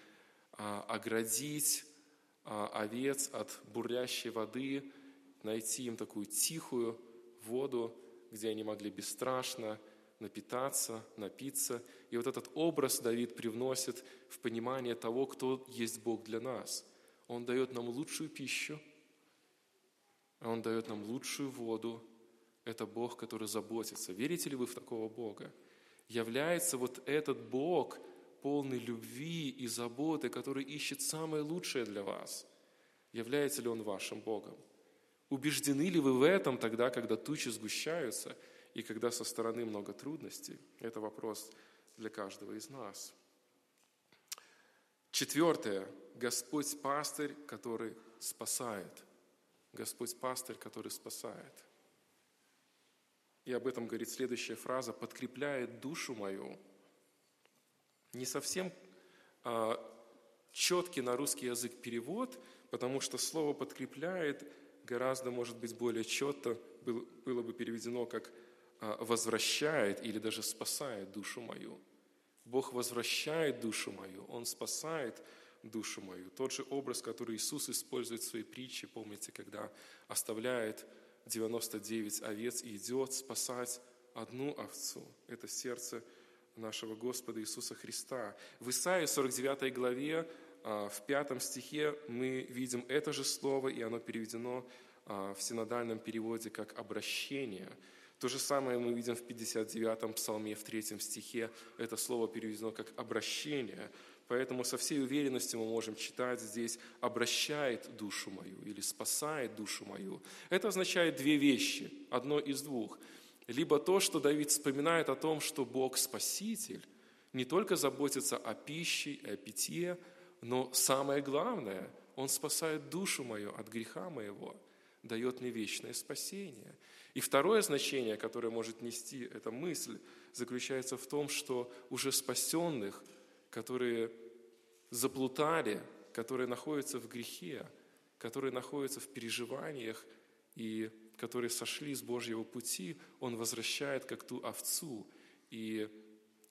а, 0.53 0.85
оградить 0.87 1.85
овец 2.45 3.29
от 3.33 3.59
бурлящей 3.73 4.29
воды, 4.29 4.91
найти 5.43 5.83
им 5.83 5.97
такую 5.97 6.25
тихую 6.25 6.99
воду, 7.43 7.95
где 8.31 8.49
они 8.49 8.63
могли 8.63 8.89
бесстрашно 8.89 9.79
напитаться, 10.19 11.03
напиться. 11.17 11.83
И 12.09 12.17
вот 12.17 12.27
этот 12.27 12.49
образ 12.53 12.99
Давид 12.99 13.35
привносит 13.35 14.03
в 14.29 14.39
понимание 14.39 14.95
того, 14.95 15.25
кто 15.25 15.65
есть 15.67 16.01
Бог 16.01 16.23
для 16.23 16.39
нас. 16.39 16.85
Он 17.27 17.45
дает 17.45 17.73
нам 17.73 17.89
лучшую 17.89 18.29
пищу– 18.29 18.79
а 20.45 20.49
Он 20.49 20.61
дает 20.61 20.87
нам 20.87 21.03
лучшую 21.03 21.49
воду. 21.49 22.03
Это 22.65 22.85
Бог, 22.85 23.17
который 23.17 23.47
заботится. 23.47 24.13
Верите 24.13 24.49
ли 24.49 24.55
вы 24.55 24.67
в 24.67 24.75
такого 24.75 25.09
Бога? 25.09 25.51
Является 26.07 26.77
вот 26.77 27.01
этот 27.07 27.49
Бог, 27.49 27.97
полный 28.45 28.77
любви 28.77 29.49
и 29.49 29.65
заботы, 29.65 30.29
который 30.29 30.63
ищет 30.63 31.01
самое 31.01 31.41
лучшее 31.41 31.83
для 31.83 32.03
вас. 32.03 32.45
Является 33.11 33.63
ли 33.63 33.67
Он 33.67 33.81
вашим 33.81 34.21
Богом? 34.21 34.55
Убеждены 35.29 35.89
ли 35.89 35.99
вы 35.99 36.13
в 36.13 36.21
этом 36.21 36.59
тогда, 36.59 36.91
когда 36.91 37.15
тучи 37.15 37.49
сгущаются 37.49 38.37
и 38.75 38.83
когда 38.83 39.09
со 39.09 39.23
стороны 39.23 39.65
много 39.65 39.93
трудностей? 39.93 40.59
Это 40.79 40.99
вопрос 40.99 41.49
для 41.97 42.11
каждого 42.11 42.53
из 42.53 42.69
нас. 42.69 43.15
Четвертое. 45.09 45.87
Господь 46.13 46.79
пастырь, 46.83 47.33
который 47.47 47.95
спасает. 48.19 49.03
Господь 49.73 50.19
пастырь, 50.19 50.57
который 50.57 50.91
спасает. 50.91 51.65
И 53.45 53.53
об 53.53 53.65
этом 53.65 53.87
говорит 53.87 54.09
следующая 54.09 54.55
фраза, 54.55 54.93
подкрепляет 54.93 55.79
душу 55.79 56.13
мою. 56.13 56.59
Не 58.15 58.25
совсем 58.25 58.71
а, 59.43 59.77
четкий 60.53 61.01
на 61.01 61.17
русский 61.17 61.47
язык 61.47 61.81
перевод, 61.81 62.39
потому 62.71 63.01
что 63.01 63.17
слово 63.17 63.51
подкрепляет 63.51 64.49
гораздо, 64.85 65.31
может 65.31 65.57
быть, 65.57 65.75
более 65.75 66.05
четко 66.05 66.57
было, 66.85 67.05
было 67.25 67.41
бы 67.41 67.51
переведено 67.51 68.05
как 68.05 68.31
а, 68.79 69.03
возвращает 69.03 70.01
или 70.01 70.17
даже 70.17 70.43
спасает 70.43 71.11
душу 71.11 71.41
мою. 71.41 71.77
Бог 72.45 72.71
возвращает 72.71 73.59
душу 73.59 73.91
мою, 73.91 74.23
Он 74.29 74.45
спасает 74.45 75.21
душу 75.61 75.99
мою. 75.99 76.29
Тот 76.29 76.53
же 76.53 76.65
образ, 76.69 77.01
который 77.01 77.35
Иисус 77.35 77.67
использует 77.69 78.21
в 78.21 78.27
своей 78.27 78.45
притче, 78.45 78.87
помните, 78.87 79.33
когда 79.33 79.69
оставляет 80.07 80.85
99 81.25 82.21
овец 82.21 82.63
и 82.63 82.77
идет 82.77 83.11
спасать 83.11 83.81
одну 84.13 84.53
овцу. 84.57 85.05
Это 85.27 85.49
сердце 85.49 86.01
нашего 86.55 86.95
Господа 86.95 87.41
Иисуса 87.41 87.75
Христа. 87.75 88.35
В 88.59 88.69
Исаии 88.69 89.05
49 89.05 89.73
главе, 89.73 90.27
а, 90.63 90.89
в 90.89 91.05
пятом 91.05 91.39
стихе 91.39 91.95
мы 92.07 92.41
видим 92.49 92.85
это 92.87 93.11
же 93.11 93.23
слово, 93.23 93.69
и 93.69 93.81
оно 93.81 93.99
переведено 93.99 94.65
а, 95.05 95.33
в 95.33 95.41
синодальном 95.41 95.99
переводе 95.99 96.49
как 96.49 96.77
«обращение». 96.79 97.71
То 98.19 98.29
же 98.29 98.39
самое 98.39 98.79
мы 98.79 98.93
видим 98.93 99.15
в 99.15 99.23
59-м 99.23 100.13
псалме, 100.13 100.55
в 100.55 100.63
третьем 100.63 101.01
стихе. 101.01 101.51
Это 101.77 101.97
слово 101.97 102.27
переведено 102.27 102.71
как 102.71 102.93
«обращение». 102.95 103.91
Поэтому 104.27 104.63
со 104.63 104.77
всей 104.77 105.03
уверенностью 105.03 105.59
мы 105.59 105.65
можем 105.67 105.95
читать 105.95 106.39
здесь 106.39 106.79
«обращает 107.01 107.95
душу 107.97 108.31
мою» 108.31 108.59
или 108.63 108.79
«спасает 108.81 109.55
душу 109.55 109.85
мою». 109.85 110.21
Это 110.49 110.69
означает 110.69 111.17
две 111.17 111.35
вещи, 111.35 111.91
одно 112.09 112.39
из 112.39 112.61
двух. 112.61 112.97
Либо 113.47 113.79
то, 113.79 113.99
что 113.99 114.19
Давид 114.19 114.49
вспоминает 114.49 115.09
о 115.09 115.15
том, 115.15 115.39
что 115.39 115.65
Бог 115.65 115.97
Спаситель 115.97 116.85
не 117.33 117.45
только 117.45 117.75
заботится 117.75 118.37
о 118.37 118.53
пище 118.53 119.11
и 119.11 119.29
о 119.29 119.37
питье, 119.37 119.97
но 120.41 120.71
самое 120.73 121.21
главное, 121.21 121.89
Он 122.15 122.29
спасает 122.29 122.89
душу 122.89 123.23
мою 123.23 123.53
от 123.55 123.67
греха 123.67 124.09
моего, 124.09 124.55
дает 125.03 125.41
мне 125.41 125.49
вечное 125.49 125.93
спасение. 125.93 126.75
И 127.13 127.19
второе 127.19 127.61
значение, 127.61 128.17
которое 128.17 128.49
может 128.49 128.81
нести 128.81 129.23
эта 129.23 129.51
мысль, 129.51 129.99
заключается 130.33 130.97
в 130.97 131.05
том, 131.07 131.29
что 131.29 131.71
уже 131.89 132.11
спасенных– 132.11 133.03
которые 133.55 134.11
заплутали, 134.89 135.81
которые 136.11 136.45
находятся 136.45 136.99
в 136.99 137.07
грехе, 137.07 137.65
которые 138.17 138.51
находятся 138.51 138.99
в 138.99 139.07
переживаниях 139.07 140.05
и 140.55 140.91
которые 141.17 141.49
сошли 141.49 141.93
с 141.93 142.01
Божьего 142.01 142.43
пути, 142.43 142.97
Он 143.19 143.35
возвращает 143.35 144.05
как 144.05 144.23
ту 144.23 144.43
овцу 144.43 145.07
и 145.49 145.89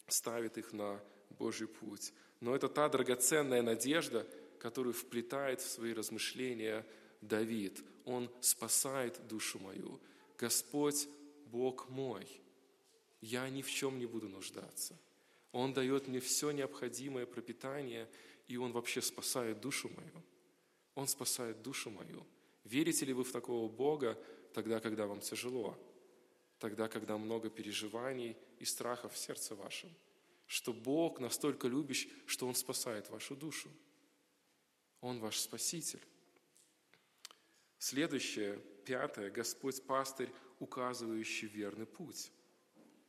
ставит 0.09 0.59
их 0.59 0.73
на 0.73 1.01
Божий 1.31 1.69
путь. 1.69 2.13
Но 2.41 2.55
это 2.55 2.69
та 2.69 2.89
драгоценная 2.89 3.63
надежда, 3.63 4.27
которую 4.59 4.95
вплетает 4.95 5.61
в 5.61 5.69
свои 5.69 5.93
размышления 5.93 6.87
Давид. 7.21 7.83
Он 8.05 8.31
спасает 8.41 9.27
душу 9.27 9.59
мою. 9.59 10.01
Господь, 10.39 11.09
Бог 11.47 11.89
мой, 11.89 12.27
я 13.21 13.49
ни 13.49 13.63
в 13.63 13.71
чем 13.71 13.99
не 13.99 14.07
буду 14.07 14.29
нуждаться. 14.29 14.99
Он 15.53 15.73
дает 15.73 16.09
мне 16.09 16.21
все 16.21 16.51
необходимое 16.51 17.27
пропитание, 17.27 18.11
и 18.49 18.57
Он 18.57 18.73
вообще 18.73 19.01
спасает 19.01 19.61
душу 19.61 19.89
мою. 19.89 20.23
Он 20.95 21.07
спасает 21.07 21.63
душу 21.63 21.91
мою. 21.91 22.27
Верите 22.65 23.05
ли 23.05 23.13
вы 23.13 23.25
в 23.25 23.33
такого 23.33 23.69
Бога 23.69 24.19
тогда, 24.55 24.81
когда 24.81 25.07
вам 25.07 25.21
тяжело? 25.21 25.77
Тогда, 26.59 26.89
когда 26.89 27.19
много 27.19 27.51
переживаний 27.51 28.37
и 28.59 28.65
страхов 28.65 29.13
в 29.13 29.19
сердце 29.19 29.55
вашем? 29.55 29.91
Что 30.47 30.73
Бог 30.73 31.21
настолько 31.21 31.69
любящ, 31.69 32.09
что 32.27 32.47
Он 32.47 32.55
спасает 32.55 33.11
вашу 33.11 33.37
душу. 33.37 33.69
Он 35.01 35.19
ваш 35.19 35.39
Спаситель. 35.39 36.01
Следующее, 37.79 38.59
пятое, 38.87 39.31
Господь 39.31 39.83
пастырь, 39.85 40.31
указывающий 40.59 41.49
верный 41.49 41.87
путь. 41.87 42.31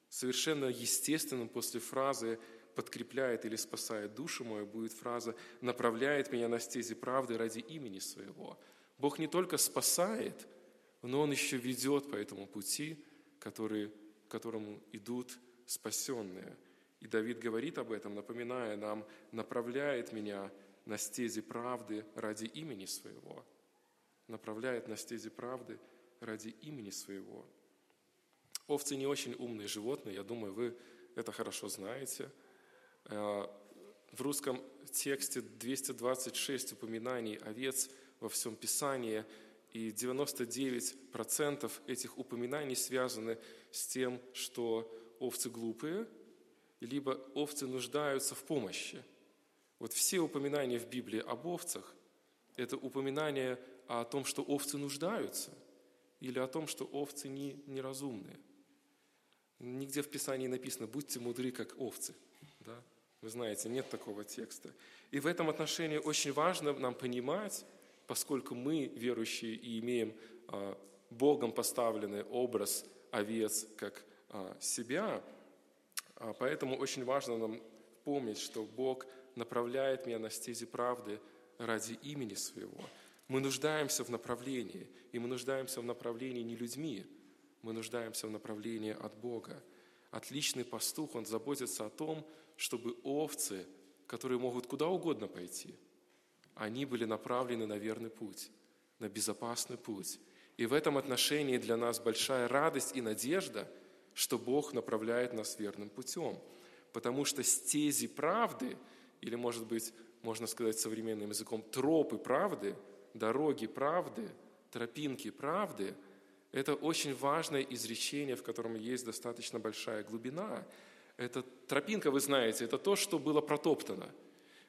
Совершенно 0.09 0.65
естественным 0.65 1.47
после 1.47 1.79
фразы 1.79 2.39
подкрепляет 2.75 3.45
или 3.45 3.55
спасает 3.55 4.15
душу 4.15 4.43
мою, 4.43 4.65
будет 4.65 4.91
фраза 4.91 5.35
«направляет 5.61 6.31
меня 6.31 6.49
на 6.49 6.59
стези 6.59 6.95
правды 6.95 7.37
ради 7.37 7.59
имени 7.59 7.99
своего». 7.99 8.59
Бог 8.97 9.19
не 9.19 9.27
только 9.27 9.57
спасает, 9.57 10.47
но 11.07 11.21
Он 11.21 11.31
еще 11.31 11.57
ведет 11.57 12.09
по 12.09 12.15
этому 12.15 12.47
пути, 12.47 13.03
который, 13.39 13.91
которому 14.27 14.81
идут 14.91 15.37
спасенные. 15.65 16.57
И 16.99 17.07
Давид 17.07 17.39
говорит 17.39 17.77
об 17.77 17.91
этом, 17.91 18.15
напоминая 18.15 18.77
нам, 18.77 19.05
направляет 19.31 20.11
меня 20.11 20.51
на 20.85 20.97
стези 20.97 21.41
правды 21.41 22.05
ради 22.15 22.45
имени 22.45 22.85
своего. 22.85 23.45
Направляет 24.27 24.87
на 24.87 24.97
стези 24.97 25.29
правды 25.29 25.79
ради 26.19 26.49
имени 26.61 26.89
своего. 26.89 27.45
Овцы 28.67 28.95
не 28.95 29.05
очень 29.05 29.35
умные 29.35 29.67
животные, 29.67 30.15
я 30.15 30.23
думаю, 30.23 30.53
вы 30.53 30.75
это 31.15 31.31
хорошо 31.31 31.67
знаете– 31.69 32.31
Э, 33.05 33.47
в 34.11 34.21
русском 34.21 34.61
тексте 34.91 35.41
226 35.41 36.73
упоминаний 36.73 37.35
овец 37.35 37.89
во 38.19 38.29
всем 38.29 38.55
Писании, 38.55 39.25
и 39.75 39.89
99% 39.89 41.69
этих 41.85 42.17
упоминаний 42.17 42.77
связаны 42.77 43.37
с 43.71 43.85
тем, 43.87 44.21
что 44.31 44.89
овцы 45.19 45.49
глупые, 45.49 46.07
либо 46.79 47.19
овцы 47.33 47.67
нуждаются 47.67 48.35
в 48.35 48.43
помощи. 48.45 49.03
Вот 49.79 49.91
все 49.91 50.19
упоминания 50.19 50.79
в 50.79 50.87
Библии 50.87 51.19
об 51.19 51.45
овцах– 51.45 51.93
это 52.55 52.77
упоминание 52.77 53.59
о 53.87 54.05
том, 54.05 54.23
что 54.23 54.43
овцы 54.43 54.77
нуждаются, 54.77 55.51
или 56.21 56.39
о 56.39 56.47
том, 56.47 56.67
что 56.67 56.85
овцы 56.85 57.27
не, 57.27 57.61
неразумные. 57.67 58.39
Нигде 59.59 60.01
в 60.01 60.09
Писании 60.09 60.47
написано 60.47 60.87
«будьте 60.87 61.19
мудры, 61.19 61.51
как 61.51 61.77
овцы». 61.77 62.15
Да? 62.61 62.81
Вы 63.19 63.27
знаете, 63.29 63.67
нет 63.67 63.89
такого 63.89 64.23
текста. 64.23 64.73
И 65.11 65.19
в 65.19 65.27
этом 65.27 65.49
отношении 65.49 65.97
очень 65.97 66.31
важно 66.31 66.71
нам 66.71 66.93
понимать, 66.93 67.65
поскольку 68.07 68.55
мы, 68.55 68.85
верующие, 68.95 69.55
и 69.55 69.79
имеем 69.79 70.13
а, 70.47 70.77
Богом 71.09 71.51
поставленный 71.51 72.23
образ 72.23 72.85
овец 73.11 73.67
как 73.77 74.05
а, 74.29 74.55
себя, 74.59 75.23
а, 76.15 76.33
поэтому 76.33 76.77
очень 76.77 77.03
важно 77.03 77.37
нам 77.37 77.61
помнить, 78.03 78.37
что 78.37 78.63
Бог 78.63 79.05
направляет 79.35 80.05
меня 80.05 80.19
на 80.19 80.29
стези 80.29 80.65
правды 80.65 81.19
ради 81.57 81.93
имени 82.03 82.33
Своего. 82.35 82.83
Мы 83.27 83.39
нуждаемся 83.39 84.03
в 84.03 84.09
направлении, 84.09 84.87
и 85.11 85.19
мы 85.19 85.27
нуждаемся 85.27 85.81
в 85.81 85.83
направлении 85.83 86.41
не 86.41 86.55
людьми, 86.55 87.05
мы 87.63 87.73
нуждаемся 87.73 88.27
в 88.27 88.31
направлении 88.31 88.91
от 88.91 89.15
Бога. 89.15 89.63
Отличный 90.11 90.63
пастух, 90.63 91.15
он 91.15 91.25
заботится 91.25 91.85
о 91.85 91.89
том, 91.89 92.25
чтобы 92.55 92.95
овцы, 93.03 93.65
которые 94.05 94.39
могут 94.39 94.67
куда 94.67 94.87
угодно 94.87 95.27
пойти, 95.27 95.75
они 96.55 96.85
были 96.85 97.05
направлены 97.05 97.65
на 97.65 97.77
верный 97.77 98.09
путь, 98.09 98.49
на 98.99 99.09
безопасный 99.09 99.77
путь. 99.77 100.19
И 100.57 100.65
в 100.65 100.73
этом 100.73 100.97
отношении 100.97 101.57
для 101.57 101.77
нас 101.77 101.99
большая 101.99 102.47
радость 102.47 102.95
и 102.95 103.01
надежда, 103.01 103.69
что 104.13 104.37
Бог 104.37 104.73
направляет 104.73 105.33
нас 105.33 105.59
верным 105.59 105.89
путем. 105.89 106.39
Потому 106.93 107.25
что 107.25 107.43
стези 107.43 108.07
правды, 108.07 108.77
или, 109.21 109.35
может 109.35 109.67
быть, 109.67 109.93
можно 110.21 110.47
сказать 110.47 110.79
современным 110.79 111.29
языком, 111.29 111.61
тропы 111.61 112.17
правды, 112.17 112.75
дороги 113.13 113.67
правды, 113.67 114.29
тропинки 114.71 115.29
правды– 115.29 115.93
это 116.51 116.73
очень 116.73 117.13
важное 117.13 117.61
изречение, 117.61 118.37
в 118.37 118.43
котором 118.43 118.75
есть 118.75 119.05
достаточно 119.05 119.59
большая 119.59 120.03
глубина– 120.03 120.65
эта 121.17 121.43
тропинка, 121.67 122.11
вы 122.11 122.19
знаете, 122.19 122.65
это 122.65 122.77
то, 122.77 122.95
что 122.95 123.19
было 123.19 123.41
протоптано. 123.41 124.09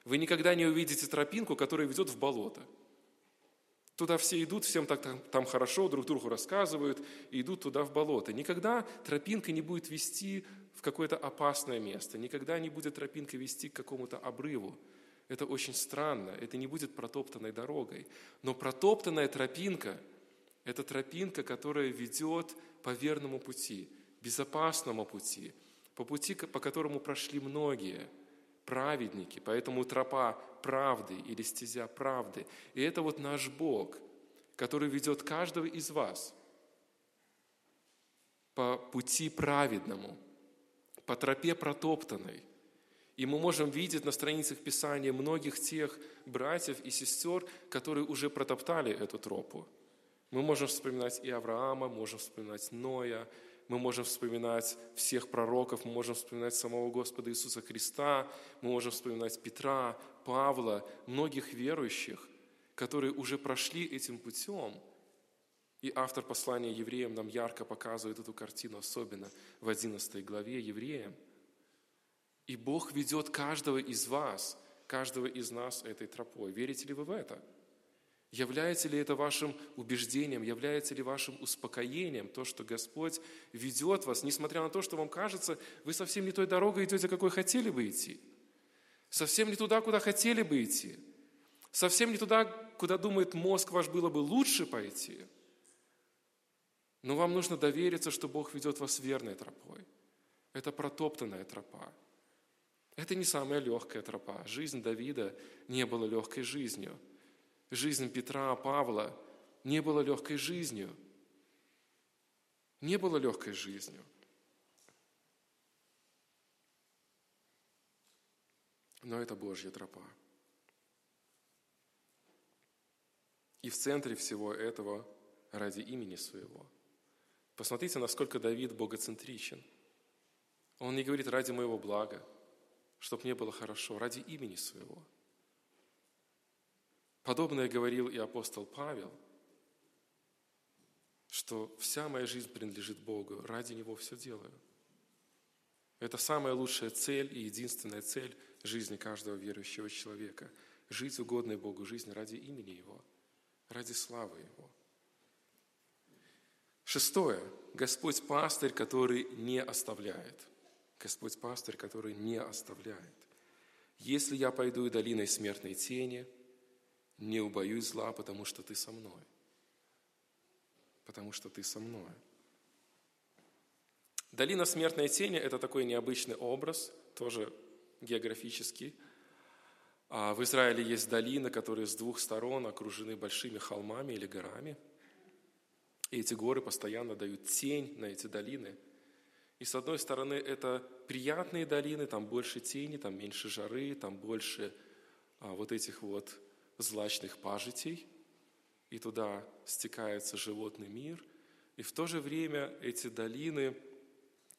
Вы 0.07 0.19
никогда 0.19 0.55
не 0.55 0.65
увидите 0.65 1.07
тропинку, 1.07 1.57
которая 1.57 1.87
ведет 1.87 2.09
в 2.09 2.19
болото. 2.19 2.63
Туда 3.97 4.17
все 4.17 4.43
идут, 4.43 4.65
всем 4.65 4.87
так 4.87 5.03
там, 5.03 5.19
там 5.31 5.45
хорошо, 5.45 5.89
друг 5.89 6.07
другу 6.07 6.29
рассказывают, 6.29 7.05
и 7.31 7.41
идут 7.41 7.63
туда 7.63 7.83
в 7.83 7.93
болото. 7.93 8.33
Никогда 8.33 8.87
тропинка 9.05 9.51
не 9.53 9.63
будет 9.63 9.91
вести 9.91 10.47
в 10.75 10.81
какое-то 10.81 11.17
опасное 11.17 11.81
место, 11.81 12.19
никогда 12.19 12.59
не 12.61 12.71
будет 12.71 12.95
тропинка 12.95 13.37
вести 13.37 13.69
к 13.69 13.75
какому-то 13.75 14.17
обрыву. 14.19 14.79
Это 15.29 15.45
очень 15.45 15.75
странно, 15.75 16.31
это 16.31 16.57
не 16.57 16.69
будет 16.69 16.95
протоптанной 16.95 17.51
дорогой. 17.51 18.07
Но 18.43 18.55
протоптанная 18.55 19.27
тропинка– 19.27 20.01
это 20.65 20.85
тропинка, 20.85 21.43
которая 21.43 21.89
ведет 21.89 22.55
по 22.85 22.91
верному 22.91 23.41
пути, 23.41 23.91
безопасному 24.23 25.05
пути– 25.05 25.53
по 25.97 26.05
пути, 26.05 26.35
по 26.35 26.61
которому 26.61 27.01
прошли 27.01 27.41
многие 27.41 28.07
праведники, 28.67 29.41
поэтому 29.41 29.85
тропа 29.85 30.33
правды 30.63 31.15
или 31.15 31.43
стезя 31.43 31.87
правды. 31.87 32.47
И 32.75 32.83
это 32.83 33.01
вот 33.01 33.19
наш 33.19 33.49
Бог, 33.49 33.97
который 34.57 34.89
ведет 34.89 35.23
каждого 35.23 35.65
из 35.65 35.91
вас 35.91 36.35
по 38.55 38.77
пути 38.77 39.31
праведному, 39.31 40.17
по 41.07 41.15
тропе 41.17 41.55
протоптанной. 41.55 42.43
И 43.17 43.25
мы 43.25 43.39
можем 43.39 43.71
видеть 43.71 44.05
на 44.05 44.13
страницах 44.13 44.59
Писания 44.59 45.13
многих 45.13 45.59
тех 45.59 45.99
братьев 46.27 46.81
и 46.85 46.91
сестер, 46.91 47.47
которые 47.71 48.05
уже 48.05 48.29
протоптали 48.29 48.93
эту 48.93 49.19
тропу. 49.19 49.67
Мы 50.31 50.43
можем 50.43 50.69
вспоминать 50.69 51.21
и 51.23 51.31
Авраама, 51.31 51.89
можем 51.89 52.19
вспоминать 52.19 52.73
Ноя, 52.73 53.27
мы 53.69 53.79
можем 53.79 54.05
вспоминать 54.05 54.79
всех 54.95 55.29
пророков, 55.29 55.85
мы 55.85 55.93
можем 55.93 56.15
вспоминать 56.15 56.55
самого 56.55 56.91
Господа 56.91 57.31
Иисуса 57.31 57.63
Христа, 57.63 58.31
мы 58.61 58.71
можем 58.71 58.93
вспоминать 58.93 59.41
Петра, 59.43 59.99
Павла, 60.25 60.89
многих 61.07 61.53
верующих, 61.53 62.29
которые 62.75 63.13
уже 63.13 63.39
прошли 63.39 63.85
этим 63.85 64.19
путем. 64.19 64.73
И 65.83 65.93
автор 65.95 66.25
послания 66.25 66.73
евреям 66.73 67.15
нам 67.15 67.29
ярко 67.29 67.65
показывает 67.65 68.19
эту 68.19 68.33
картину, 68.33 68.79
особенно 68.79 69.31
в 69.61 69.69
11 69.69 70.25
главе 70.25 70.59
евреям. 70.59 71.15
И 72.47 72.57
Бог 72.57 72.93
ведет 72.93 73.31
каждого 73.31 73.79
из 73.79 74.07
вас, 74.07 74.59
каждого 74.87 75.27
из 75.27 75.51
нас 75.51 75.83
этой 75.83 76.07
тропой. 76.07 76.53
Верите 76.53 76.87
ли 76.87 76.95
вы 76.95 77.05
в 77.05 77.11
это? 77.11 77.43
Является 78.37 78.87
ли 78.89 78.99
это 78.99 79.15
вашим 79.15 79.57
убеждением, 79.77 80.43
является 80.43 80.95
ли 80.95 81.03
вашим 81.03 81.39
успокоением 81.41 82.29
то, 82.29 82.45
что 82.45 82.65
Господь 82.65 83.19
ведет 83.53 84.05
вас, 84.05 84.23
несмотря 84.23 84.61
на 84.61 84.69
то, 84.69 84.83
что 84.83 84.97
вам 84.97 85.09
кажется, 85.09 85.59
вы 85.85 85.95
совсем 85.95 86.27
не 86.27 86.33
той 86.33 86.47
дорогой 86.47 86.85
идете, 86.85 87.09
какой 87.09 87.31
хотели 87.31 87.71
бы 87.71 87.89
идти, 87.89 88.21
совсем 89.09 89.49
не 89.49 89.57
туда, 89.57 89.81
куда 89.81 90.01
хотели 90.01 90.43
бы 90.43 90.63
идти, 90.63 90.99
совсем 91.73 92.13
не 92.13 92.19
туда, 92.19 92.45
куда 92.45 92.99
думает 92.99 93.33
мозг 93.33 93.73
ваш 93.73 93.89
было 93.89 94.11
бы 94.11 94.19
лучше 94.19 94.67
пойти. 94.67 95.25
Но 97.03 97.17
вам 97.17 97.33
нужно 97.33 97.57
довериться, 97.57 98.11
что 98.11 98.29
Бог 98.29 98.53
ведет 98.53 98.81
вас 98.81 99.01
верной 99.01 99.35
тропой. 99.35 99.87
Это 100.53 100.73
протоптанная 100.73 101.45
тропа. 101.45 101.91
Это 102.97 103.15
не 103.15 103.25
самая 103.25 103.61
легкая 103.61 104.03
тропа. 104.03 104.43
Жизнь 104.47 104.83
Давида 104.83 105.35
не 105.69 105.87
была 105.87 106.07
легкой 106.07 106.43
жизнью– 106.43 106.99
Жизнь 107.71 108.11
Петра, 108.13 108.55
Павла 108.57 109.13
не 109.65 109.81
была 109.81 110.03
легкой 110.03 110.37
жизнью. 110.37 110.95
Не 112.81 112.97
было 112.99 113.17
легкой 113.17 113.53
жизнью. 113.53 114.05
Но 119.03 119.21
это 119.21 119.35
Божья 119.35 119.71
тропа. 119.71 120.03
И 123.63 123.71
в 123.71 123.77
центре 123.77 124.15
всего 124.15 124.55
этого 124.55 125.07
ради 125.51 125.81
имени 125.81 126.17
своего. 126.17 126.67
Посмотрите, 127.57 127.99
насколько 127.99 128.39
Давид 128.39 128.77
богоцентричен. 128.77 129.63
Он 130.79 130.95
не 130.95 131.03
говорит 131.03 131.27
ради 131.27 131.53
моего 131.53 131.79
блага, 131.79 132.25
чтобы 132.99 133.25
мне 133.25 133.35
было 133.35 133.51
хорошо, 133.51 133.99
ради 133.99 134.21
имени 134.21 134.55
своего. 134.55 135.03
Подобное 137.27 137.69
говорил 137.69 138.07
и 138.07 138.19
апостол 138.19 138.65
Павел, 138.65 139.13
что 141.29 141.77
вся 141.81 142.09
моя 142.09 142.25
жизнь 142.25 142.53
принадлежит 142.53 142.99
Богу, 142.99 143.43
ради 143.43 143.73
Него 143.73 143.97
все 143.97 144.17
делаю. 144.17 144.53
Это 145.99 146.19
самая 146.19 146.55
лучшая 146.55 146.91
цель 146.91 147.37
и 147.37 147.41
единственная 147.41 148.01
цель 148.01 148.37
жизни 148.63 148.97
каждого 148.97 149.35
верующего 149.35 149.91
человека. 149.91 150.49
Жить 150.89 151.19
угодной 151.19 151.57
Богу 151.57 151.85
жизнь 151.85 152.13
ради 152.13 152.37
имени 152.37 152.71
Его, 152.71 153.05
ради 153.71 153.91
славы 153.91 154.39
Его. 154.39 154.71
Шестое. 156.85 157.43
Господь 157.75 158.25
пастырь, 158.25 158.73
который 158.73 159.25
не 159.35 159.61
оставляет. 159.61 160.47
Господь 161.01 161.41
пастырь, 161.41 161.77
который 161.77 162.15
не 162.15 162.37
оставляет. 162.37 163.17
Если 163.99 164.37
я 164.37 164.53
пойду 164.53 164.87
и 164.87 164.91
долиной 164.91 165.27
смертной 165.27 165.75
тени, 165.75 166.25
не 167.19 167.41
убоюсь 167.41 167.89
зла, 167.89 168.13
потому 168.13 168.45
что 168.45 168.63
ты 168.63 168.75
со 168.75 168.93
мной. 168.93 169.23
Потому 171.05 171.33
что 171.33 171.49
ты 171.49 171.63
со 171.63 171.81
мной. 171.81 172.13
Долина 174.33 174.65
смертной 174.65 175.09
тени– 175.09 175.37
это 175.39 175.59
такой 175.59 175.85
необычный 175.85 176.35
образ, 176.35 176.93
тоже 177.15 177.53
географический. 178.01 178.95
А 180.09 180.35
в 180.35 180.43
Израиле 180.43 180.85
есть 180.85 181.09
долины, 181.09 181.51
которые 181.51 181.87
с 181.87 181.97
двух 181.97 182.21
сторон 182.21 182.67
окружены 182.67 183.17
большими 183.17 183.59
холмами 183.59 184.13
или 184.13 184.27
горами. 184.27 184.77
И 186.11 186.21
эти 186.21 186.35
горы 186.35 186.61
постоянно 186.61 187.17
дают 187.17 187.45
тень 187.47 187.99
на 187.99 188.07
эти 188.07 188.27
долины. 188.27 188.77
И 189.59 189.65
с 189.65 189.75
одной 189.75 189.99
стороны, 189.99 190.35
это 190.35 190.81
приятные 191.09 191.65
долины, 191.65 192.07
там 192.07 192.27
больше 192.27 192.61
тени, 192.61 192.99
там 192.99 193.17
меньше 193.17 193.49
жары, 193.49 193.95
там 193.95 194.17
больше 194.17 194.73
а, 195.41 195.53
вот 195.55 195.73
этих 195.73 196.03
вот 196.03 196.39
злачных 196.79 197.39
пажитей. 197.39 198.07
И 198.91 198.99
туда 198.99 199.45
стекается 199.65 200.37
животный 200.37 200.89
мир. 200.89 201.23
И 201.77 201.83
в 201.83 201.93
то 201.93 202.07
же 202.07 202.21
время 202.21 202.73
эти 202.81 203.09
долины– 203.09 203.75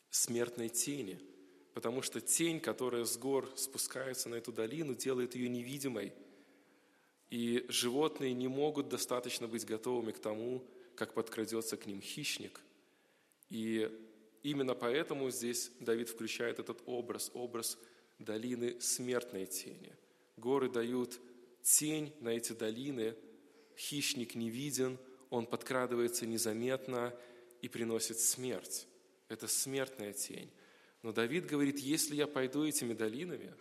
смертной 0.10 0.70
тени, 0.70 1.20
потому 1.74 2.02
что 2.02 2.22
тень, 2.22 2.60
которая 2.60 3.06
с 3.06 3.18
гор 3.18 3.50
спускается 3.56 4.30
на 4.30 4.36
эту 4.36 4.52
долину, 4.52 4.96
делает 4.96 5.36
ее 5.36 5.50
невидимой. 5.50 6.14
И 7.30 7.66
животные 7.68 8.34
не 8.34 8.48
могут 8.48 8.90
достаточно 8.90 9.48
быть 9.48 9.66
готовыми 9.66 10.12
к 10.12 10.20
тому, 10.20 10.66
как 10.96 11.14
подкрадется 11.14 11.78
к 11.78 11.86
ним 11.86 12.02
хищник. 12.02 12.62
И 13.50 13.92
именно 14.44 14.76
поэтому 14.76 15.30
здесь 15.30 15.72
Давид 15.80 16.10
включает 16.10 16.60
этот 16.60 16.82
образ, 16.86 17.32
образ 17.34 17.78
долины 18.18 18.80
смертной 18.80 19.46
тени. 19.46 19.94
Горы 20.38 20.70
дают 20.70 21.20
тень 21.68 22.14
на 22.20 22.30
эти 22.30 22.54
долины, 22.54 23.16
хищник 23.76 24.36
не 24.36 24.50
виден, 24.50 24.98
он 25.30 25.46
подкрадывается 25.46 26.26
незаметно 26.26 27.14
и 27.62 27.68
приносит 27.68 28.20
смерть 28.20 28.88
это 29.30 29.48
смертная 29.48 30.14
тень. 30.14 30.52
Но 31.04 31.12
Давид 31.12 31.46
говорит, 31.46 31.80
если 31.80 32.16
я 32.16 32.28
пойду 32.28 32.66
этими 32.66 32.94
долинами, 32.94 33.54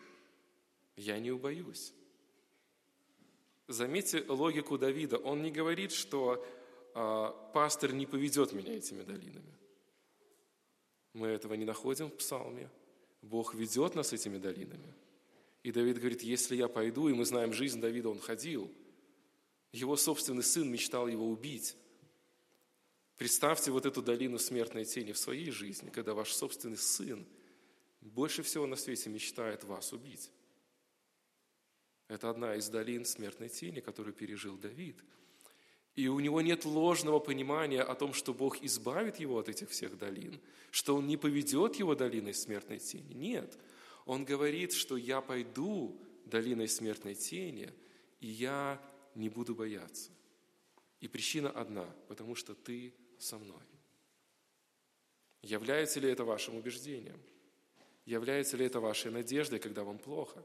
я 0.96 1.18
не 1.18 1.30
убоюсь. 1.30 1.92
Заметьте 3.68 4.24
логику 4.28 4.78
Давида. 4.78 5.18
Он 5.18 5.42
не 5.42 5.50
говорит, 5.50 5.92
что 5.92 6.44
э, 6.94 7.32
пастор 7.52 7.92
не 7.92 8.06
поведет 8.06 8.52
меня 8.52 8.76
этими 8.76 9.02
долинами. 9.02 9.54
Мы 11.12 11.28
этого 11.28 11.54
не 11.54 11.64
находим 11.64 12.10
в 12.10 12.16
псалме. 12.16 12.70
Бог 13.22 13.54
ведет 13.54 13.94
нас 13.94 14.12
этими 14.12 14.38
долинами. 14.38 14.94
И 15.66 15.72
Давид 15.72 15.98
говорит, 15.98 16.22
если 16.22 16.54
я 16.54 16.68
пойду, 16.68 17.08
и 17.08 17.12
мы 17.12 17.24
знаем 17.24 17.52
жизнь 17.52 17.80
Давида, 17.80 18.10
он 18.10 18.20
ходил. 18.20 18.72
Его 19.72 19.96
собственный 19.96 20.44
сын 20.44 20.70
мечтал 20.70 21.08
его 21.08 21.28
убить. 21.28 21.76
Представьте 23.16 23.72
вот 23.72 23.84
эту 23.84 24.00
долину 24.00 24.38
смертной 24.38 24.84
тени 24.84 25.10
в 25.10 25.18
своей 25.18 25.50
жизни, 25.50 25.90
когда 25.90 26.14
ваш 26.14 26.32
собственный 26.32 26.76
сын 26.76 27.26
больше 28.00 28.44
всего 28.44 28.64
на 28.68 28.76
свете 28.76 29.10
мечтает 29.10 29.64
вас 29.64 29.92
убить. 29.92 30.30
Это 32.06 32.30
одна 32.30 32.54
из 32.54 32.68
долин 32.68 33.04
смертной 33.04 33.48
тени, 33.48 33.80
которую 33.80 34.14
пережил 34.14 34.56
Давид. 34.56 35.02
И 35.96 36.06
у 36.06 36.20
него 36.20 36.42
нет 36.42 36.64
ложного 36.64 37.18
понимания 37.18 37.82
о 37.82 37.96
том, 37.96 38.12
что 38.12 38.32
Бог 38.32 38.62
избавит 38.62 39.18
его 39.18 39.36
от 39.36 39.48
этих 39.48 39.70
всех 39.70 39.98
долин, 39.98 40.40
что 40.70 40.94
Он 40.94 41.08
не 41.08 41.16
поведет 41.16 41.74
его 41.74 41.96
долиной 41.96 42.34
смертной 42.34 42.78
тени. 42.78 43.14
Нет. 43.14 43.58
Он 44.06 44.24
говорит, 44.24 44.72
что 44.72 44.96
я 44.96 45.20
пойду 45.20 46.00
долиной 46.24 46.68
смертной 46.68 47.14
тени, 47.14 47.74
и 48.20 48.28
я 48.28 48.80
не 49.14 49.28
буду 49.28 49.54
бояться. 49.54 50.10
И 51.00 51.08
причина 51.08 51.50
одна, 51.50 51.84
потому 52.08 52.34
что 52.34 52.54
ты 52.54 52.94
со 53.18 53.36
мной. 53.36 53.62
Является 55.42 56.00
ли 56.00 56.08
это 56.08 56.24
вашим 56.24 56.56
убеждением? 56.56 57.20
Является 58.04 58.56
ли 58.56 58.64
это 58.64 58.80
вашей 58.80 59.10
надеждой, 59.10 59.58
когда 59.58 59.82
вам 59.82 59.98
плохо, 59.98 60.42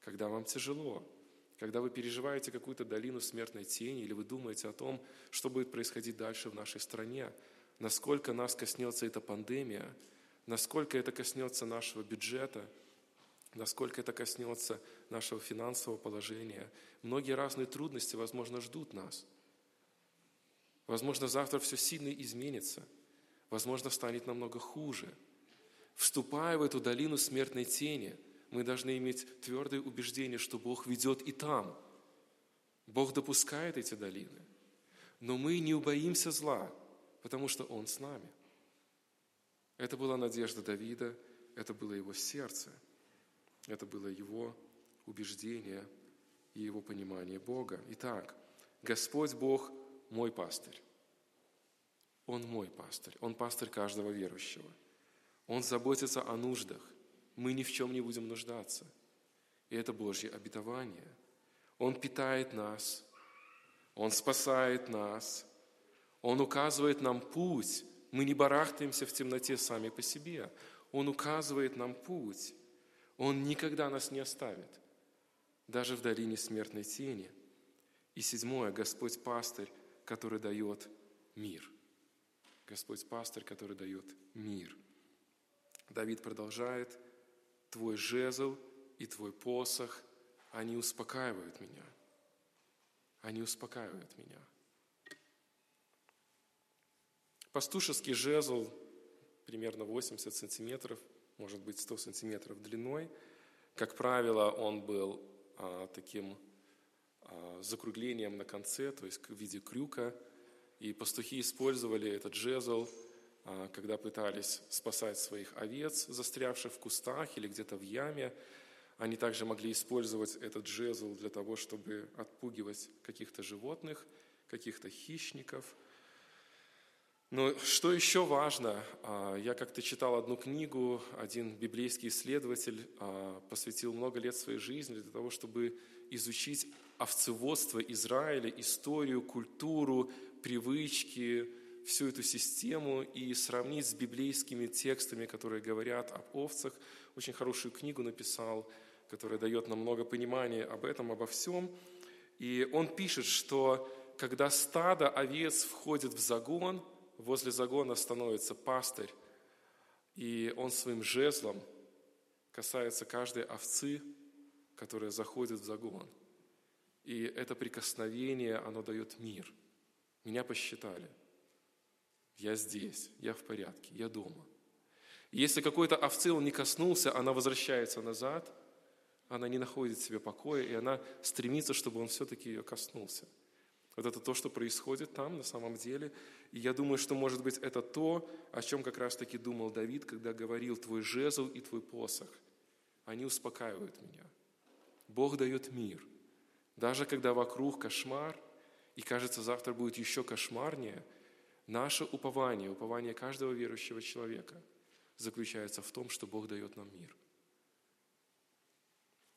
когда 0.00 0.28
вам 0.28 0.44
тяжело, 0.44 1.02
когда 1.58 1.80
вы 1.80 1.90
переживаете 1.90 2.50
какую-то 2.50 2.84
долину 2.84 3.20
смертной 3.20 3.64
тени, 3.64 4.02
или 4.02 4.12
вы 4.12 4.24
думаете 4.24 4.68
о 4.68 4.72
том, 4.72 5.02
что 5.30 5.48
будет 5.48 5.72
происходить 5.72 6.18
дальше 6.18 6.50
в 6.50 6.54
нашей 6.54 6.80
стране, 6.80 7.32
насколько 7.78 8.34
нас 8.34 8.54
коснется 8.54 9.06
эта 9.06 9.20
пандемия, 9.20 9.94
насколько 10.46 10.98
это 10.98 11.12
коснется 11.12 11.64
нашего 11.64 12.02
бюджета, 12.02 12.68
насколько 13.54 14.00
это 14.00 14.12
коснется 14.12 14.80
нашего 15.08 15.40
финансового 15.40 15.98
положения. 15.98 16.70
Многие 17.02 17.32
разные 17.32 17.66
трудности, 17.66 18.16
возможно, 18.16 18.60
ждут 18.60 18.92
нас– 18.92 19.26
Возможно, 20.90 21.28
завтра 21.28 21.60
все 21.60 21.76
сильно 21.76 22.08
изменится. 22.08 22.82
Возможно, 23.48 23.90
станет 23.90 24.26
намного 24.26 24.58
хуже. 24.58 25.08
Вступая 25.94 26.58
в 26.58 26.62
эту 26.62 26.80
долину 26.80 27.16
смертной 27.16 27.64
тени, 27.64 28.16
мы 28.50 28.64
должны 28.64 28.98
иметь 28.98 29.40
твердое 29.40 29.80
убеждение, 29.80 30.36
что 30.36 30.58
Бог 30.58 30.88
ведет 30.88 31.22
и 31.22 31.30
там. 31.30 31.78
Бог 32.88 33.12
допускает 33.14 33.76
эти 33.76 33.94
долины. 33.94 34.44
Но 35.20 35.38
мы 35.38 35.60
не 35.60 35.74
убоимся 35.74 36.32
зла, 36.32 36.68
потому 37.22 37.46
что 37.46 37.62
Он 37.62 37.86
с 37.86 38.00
нами. 38.00 38.28
Это 39.76 39.96
была 39.96 40.16
надежда 40.16 40.60
Давида, 40.60 41.16
это 41.54 41.72
было 41.72 41.92
его 41.92 42.14
сердце, 42.14 42.68
это 43.66 43.86
было 43.86 44.08
его 44.08 44.56
убеждение 45.06 45.86
и 46.54 46.62
его 46.62 46.80
понимание 46.80 47.38
Бога. 47.38 47.80
Итак, 47.90 48.34
Господь 48.82 49.34
Бог 49.34 49.70
мой 50.10 50.32
пастырь. 50.32 50.80
Он 52.26 52.42
мой 52.42 52.68
пастырь. 52.68 53.16
Он 53.20 53.34
пастырь 53.34 53.68
каждого 53.68 54.10
верующего. 54.10 54.70
Он 55.46 55.62
заботится 55.62 56.22
о 56.22 56.36
нуждах. 56.36 56.80
Мы 57.36 57.52
ни 57.52 57.62
в 57.62 57.72
чем 57.72 57.92
не 57.92 58.00
будем 58.00 58.28
нуждаться. 58.28 58.86
И 59.68 59.76
это 59.76 59.92
Божье 59.92 60.30
обетование. 60.30 61.16
Он 61.78 61.98
питает 61.98 62.52
нас. 62.52 63.04
Он 63.94 64.10
спасает 64.10 64.88
нас. 64.88 65.46
Он 66.22 66.40
указывает 66.40 67.00
нам 67.00 67.20
путь. 67.20 67.84
Мы 68.12 68.24
не 68.24 68.34
барахтаемся 68.34 69.06
в 69.06 69.12
темноте 69.12 69.56
сами 69.56 69.88
по 69.88 70.02
себе. 70.02 70.52
Он 70.92 71.08
указывает 71.08 71.76
нам 71.76 71.94
путь. 71.94 72.54
Он 73.20 73.44
никогда 73.44 73.88
нас 73.88 74.10
не 74.10 74.18
оставит, 74.18 74.80
даже 75.68 75.94
в 75.94 76.02
долине 76.02 76.36
смертной 76.36 76.82
тени. 76.82 77.30
И 78.16 78.20
седьмое, 78.20 78.72
Господь 78.72 79.22
пастырь 79.22 79.70
который 80.10 80.40
дает 80.40 80.88
мир. 81.36 81.70
Господь 82.66 83.08
пастырь, 83.08 83.44
который 83.44 83.76
дает 83.76 84.04
мир. 84.34 84.76
Давид 85.88 86.20
продолжает, 86.20 86.98
твой 87.70 87.96
жезл 87.96 88.58
и 88.98 89.06
твой 89.06 89.32
посох, 89.32 90.02
они 90.50 90.76
успокаивают 90.76 91.60
меня. 91.60 91.86
Они 93.22 93.40
успокаивают 93.40 94.18
меня. 94.18 94.44
Пастушеский 97.52 98.14
жезл 98.14 98.68
примерно 99.46 99.84
80 99.84 100.34
сантиметров, 100.34 100.98
может 101.40 101.60
быть 101.60 101.78
100 101.78 101.96
сантиметров 101.96 102.62
длиной. 102.62 103.08
Как 103.74 103.96
правило, 103.96 104.50
он 104.50 104.82
был 104.82 105.22
а, 105.56 105.86
таким 105.86 106.36
а, 107.22 107.62
закруглением 107.62 108.36
на 108.36 108.44
конце, 108.44 108.92
то 108.92 109.06
есть 109.06 109.26
в 109.26 109.34
виде 109.34 109.58
крюка. 109.58 110.14
И 110.80 110.92
пастухи 110.92 111.40
использовали 111.40 112.10
этот 112.10 112.34
жезл, 112.34 112.86
а, 113.44 113.68
когда 113.68 113.96
пытались 113.96 114.60
спасать 114.68 115.18
своих 115.18 115.56
овец, 115.56 116.06
застрявших 116.08 116.74
в 116.74 116.78
кустах 116.78 117.34
или 117.38 117.48
где-то 117.48 117.76
в 117.76 117.82
яме. 117.82 118.34
Они 118.98 119.16
также 119.16 119.46
могли 119.46 119.72
использовать 119.72 120.36
этот 120.36 120.66
жезл 120.66 121.14
для 121.14 121.30
того, 121.30 121.56
чтобы 121.56 122.10
отпугивать 122.18 122.90
каких-то 123.02 123.42
животных, 123.42 124.06
каких-то 124.48 124.90
хищников. 124.90 125.64
Но 127.30 127.56
что 127.58 127.92
еще 127.92 128.24
важно, 128.24 128.82
а, 129.04 129.36
я 129.36 129.54
как-то 129.54 129.82
читал 129.82 130.16
одну 130.16 130.36
книгу, 130.36 131.00
один 131.16 131.54
библейский 131.54 132.08
исследователь 132.08 132.88
а, 132.98 133.40
посвятил 133.48 133.92
много 133.92 134.18
лет 134.18 134.34
своей 134.34 134.58
жизни 134.58 134.94
для 134.94 135.12
того, 135.12 135.30
чтобы 135.30 135.78
изучить 136.10 136.66
овцеводство 136.98 137.78
Израиля, 137.78 138.52
историю, 138.56 139.22
культуру, 139.22 140.10
привычки, 140.42 141.48
всю 141.86 142.08
эту 142.08 142.24
систему 142.24 143.02
и 143.02 143.32
сравнить 143.34 143.86
с 143.86 143.94
библейскими 143.94 144.66
текстами, 144.66 145.26
которые 145.26 145.62
говорят 145.62 146.10
об 146.10 146.36
овцах. 146.36 146.72
Очень 147.14 147.32
хорошую 147.32 147.70
книгу 147.70 148.02
написал, 148.02 148.68
которая 149.08 149.38
дает 149.38 149.68
нам 149.68 149.78
много 149.78 150.04
понимания 150.04 150.64
об 150.64 150.84
этом, 150.84 151.12
обо 151.12 151.28
всем. 151.28 151.70
И 152.40 152.68
он 152.72 152.88
пишет, 152.88 153.24
что 153.24 153.88
когда 154.18 154.50
стадо 154.50 155.08
овец 155.08 155.62
входит 155.62 156.12
в 156.12 156.18
загон, 156.18 156.82
возле 157.20 157.52
загона 157.52 157.94
становится 157.94 158.54
пастырь, 158.54 159.12
и 160.16 160.52
он 160.56 160.70
своим 160.70 161.02
жезлом 161.02 161.60
касается 162.52 163.04
каждой 163.04 163.44
овцы, 163.44 164.02
которая 164.76 165.10
заходит 165.10 165.60
в 165.60 165.64
загон. 165.64 166.08
И 167.04 167.22
это 167.22 167.54
прикосновение, 167.54 168.56
оно 168.56 168.82
дает 168.82 169.18
мир. 169.18 169.52
Меня 170.24 170.44
посчитали. 170.44 171.08
Я 172.36 172.56
здесь, 172.56 173.10
я 173.18 173.34
в 173.34 173.42
порядке, 173.42 173.90
я 173.94 174.08
дома. 174.08 174.46
Если 175.30 175.60
какой-то 175.60 175.96
овцы 175.96 176.32
он 176.32 176.44
не 176.44 176.50
коснулся, 176.50 177.14
она 177.14 177.32
возвращается 177.32 178.02
назад, 178.02 178.52
она 179.28 179.48
не 179.48 179.58
находит 179.58 179.98
себе 179.98 180.18
покоя, 180.18 180.62
и 180.62 180.74
она 180.74 181.00
стремится, 181.22 181.72
чтобы 181.72 182.00
он 182.00 182.08
все-таки 182.08 182.48
ее 182.48 182.62
коснулся. 182.62 183.26
Вот 184.00 184.06
это 184.06 184.18
то, 184.18 184.32
что 184.32 184.48
происходит 184.48 185.12
там 185.12 185.36
на 185.36 185.42
самом 185.42 185.74
деле. 185.74 186.10
И 186.52 186.58
я 186.58 186.72
думаю, 186.72 186.96
что, 186.96 187.14
может 187.14 187.42
быть, 187.42 187.58
это 187.58 187.82
то, 187.82 188.26
о 188.50 188.62
чем 188.62 188.82
как 188.82 188.96
раз-таки 188.96 189.36
думал 189.36 189.70
Давид, 189.70 190.06
когда 190.06 190.32
говорил 190.32 190.78
«твой 190.78 191.02
жезл 191.02 191.48
и 191.48 191.60
твой 191.60 191.82
посох». 191.82 192.30
Они 193.04 193.26
успокаивают 193.26 194.00
меня. 194.00 194.24
Бог 195.06 195.36
дает 195.36 195.70
мир. 195.72 196.02
Даже 196.76 197.04
когда 197.04 197.34
вокруг 197.34 197.78
кошмар, 197.78 198.34
и 198.96 199.02
кажется, 199.02 199.42
завтра 199.42 199.74
будет 199.74 199.98
еще 199.98 200.24
кошмарнее, 200.24 201.04
наше 201.66 202.04
упование, 202.04 202.70
упование 202.70 203.12
каждого 203.12 203.52
верующего 203.52 204.00
человека 204.00 204.54
заключается 205.18 205.82
в 205.82 205.92
том, 205.92 206.08
что 206.08 206.26
Бог 206.26 206.48
дает 206.48 206.74
нам 206.74 206.90
мир. 206.98 207.14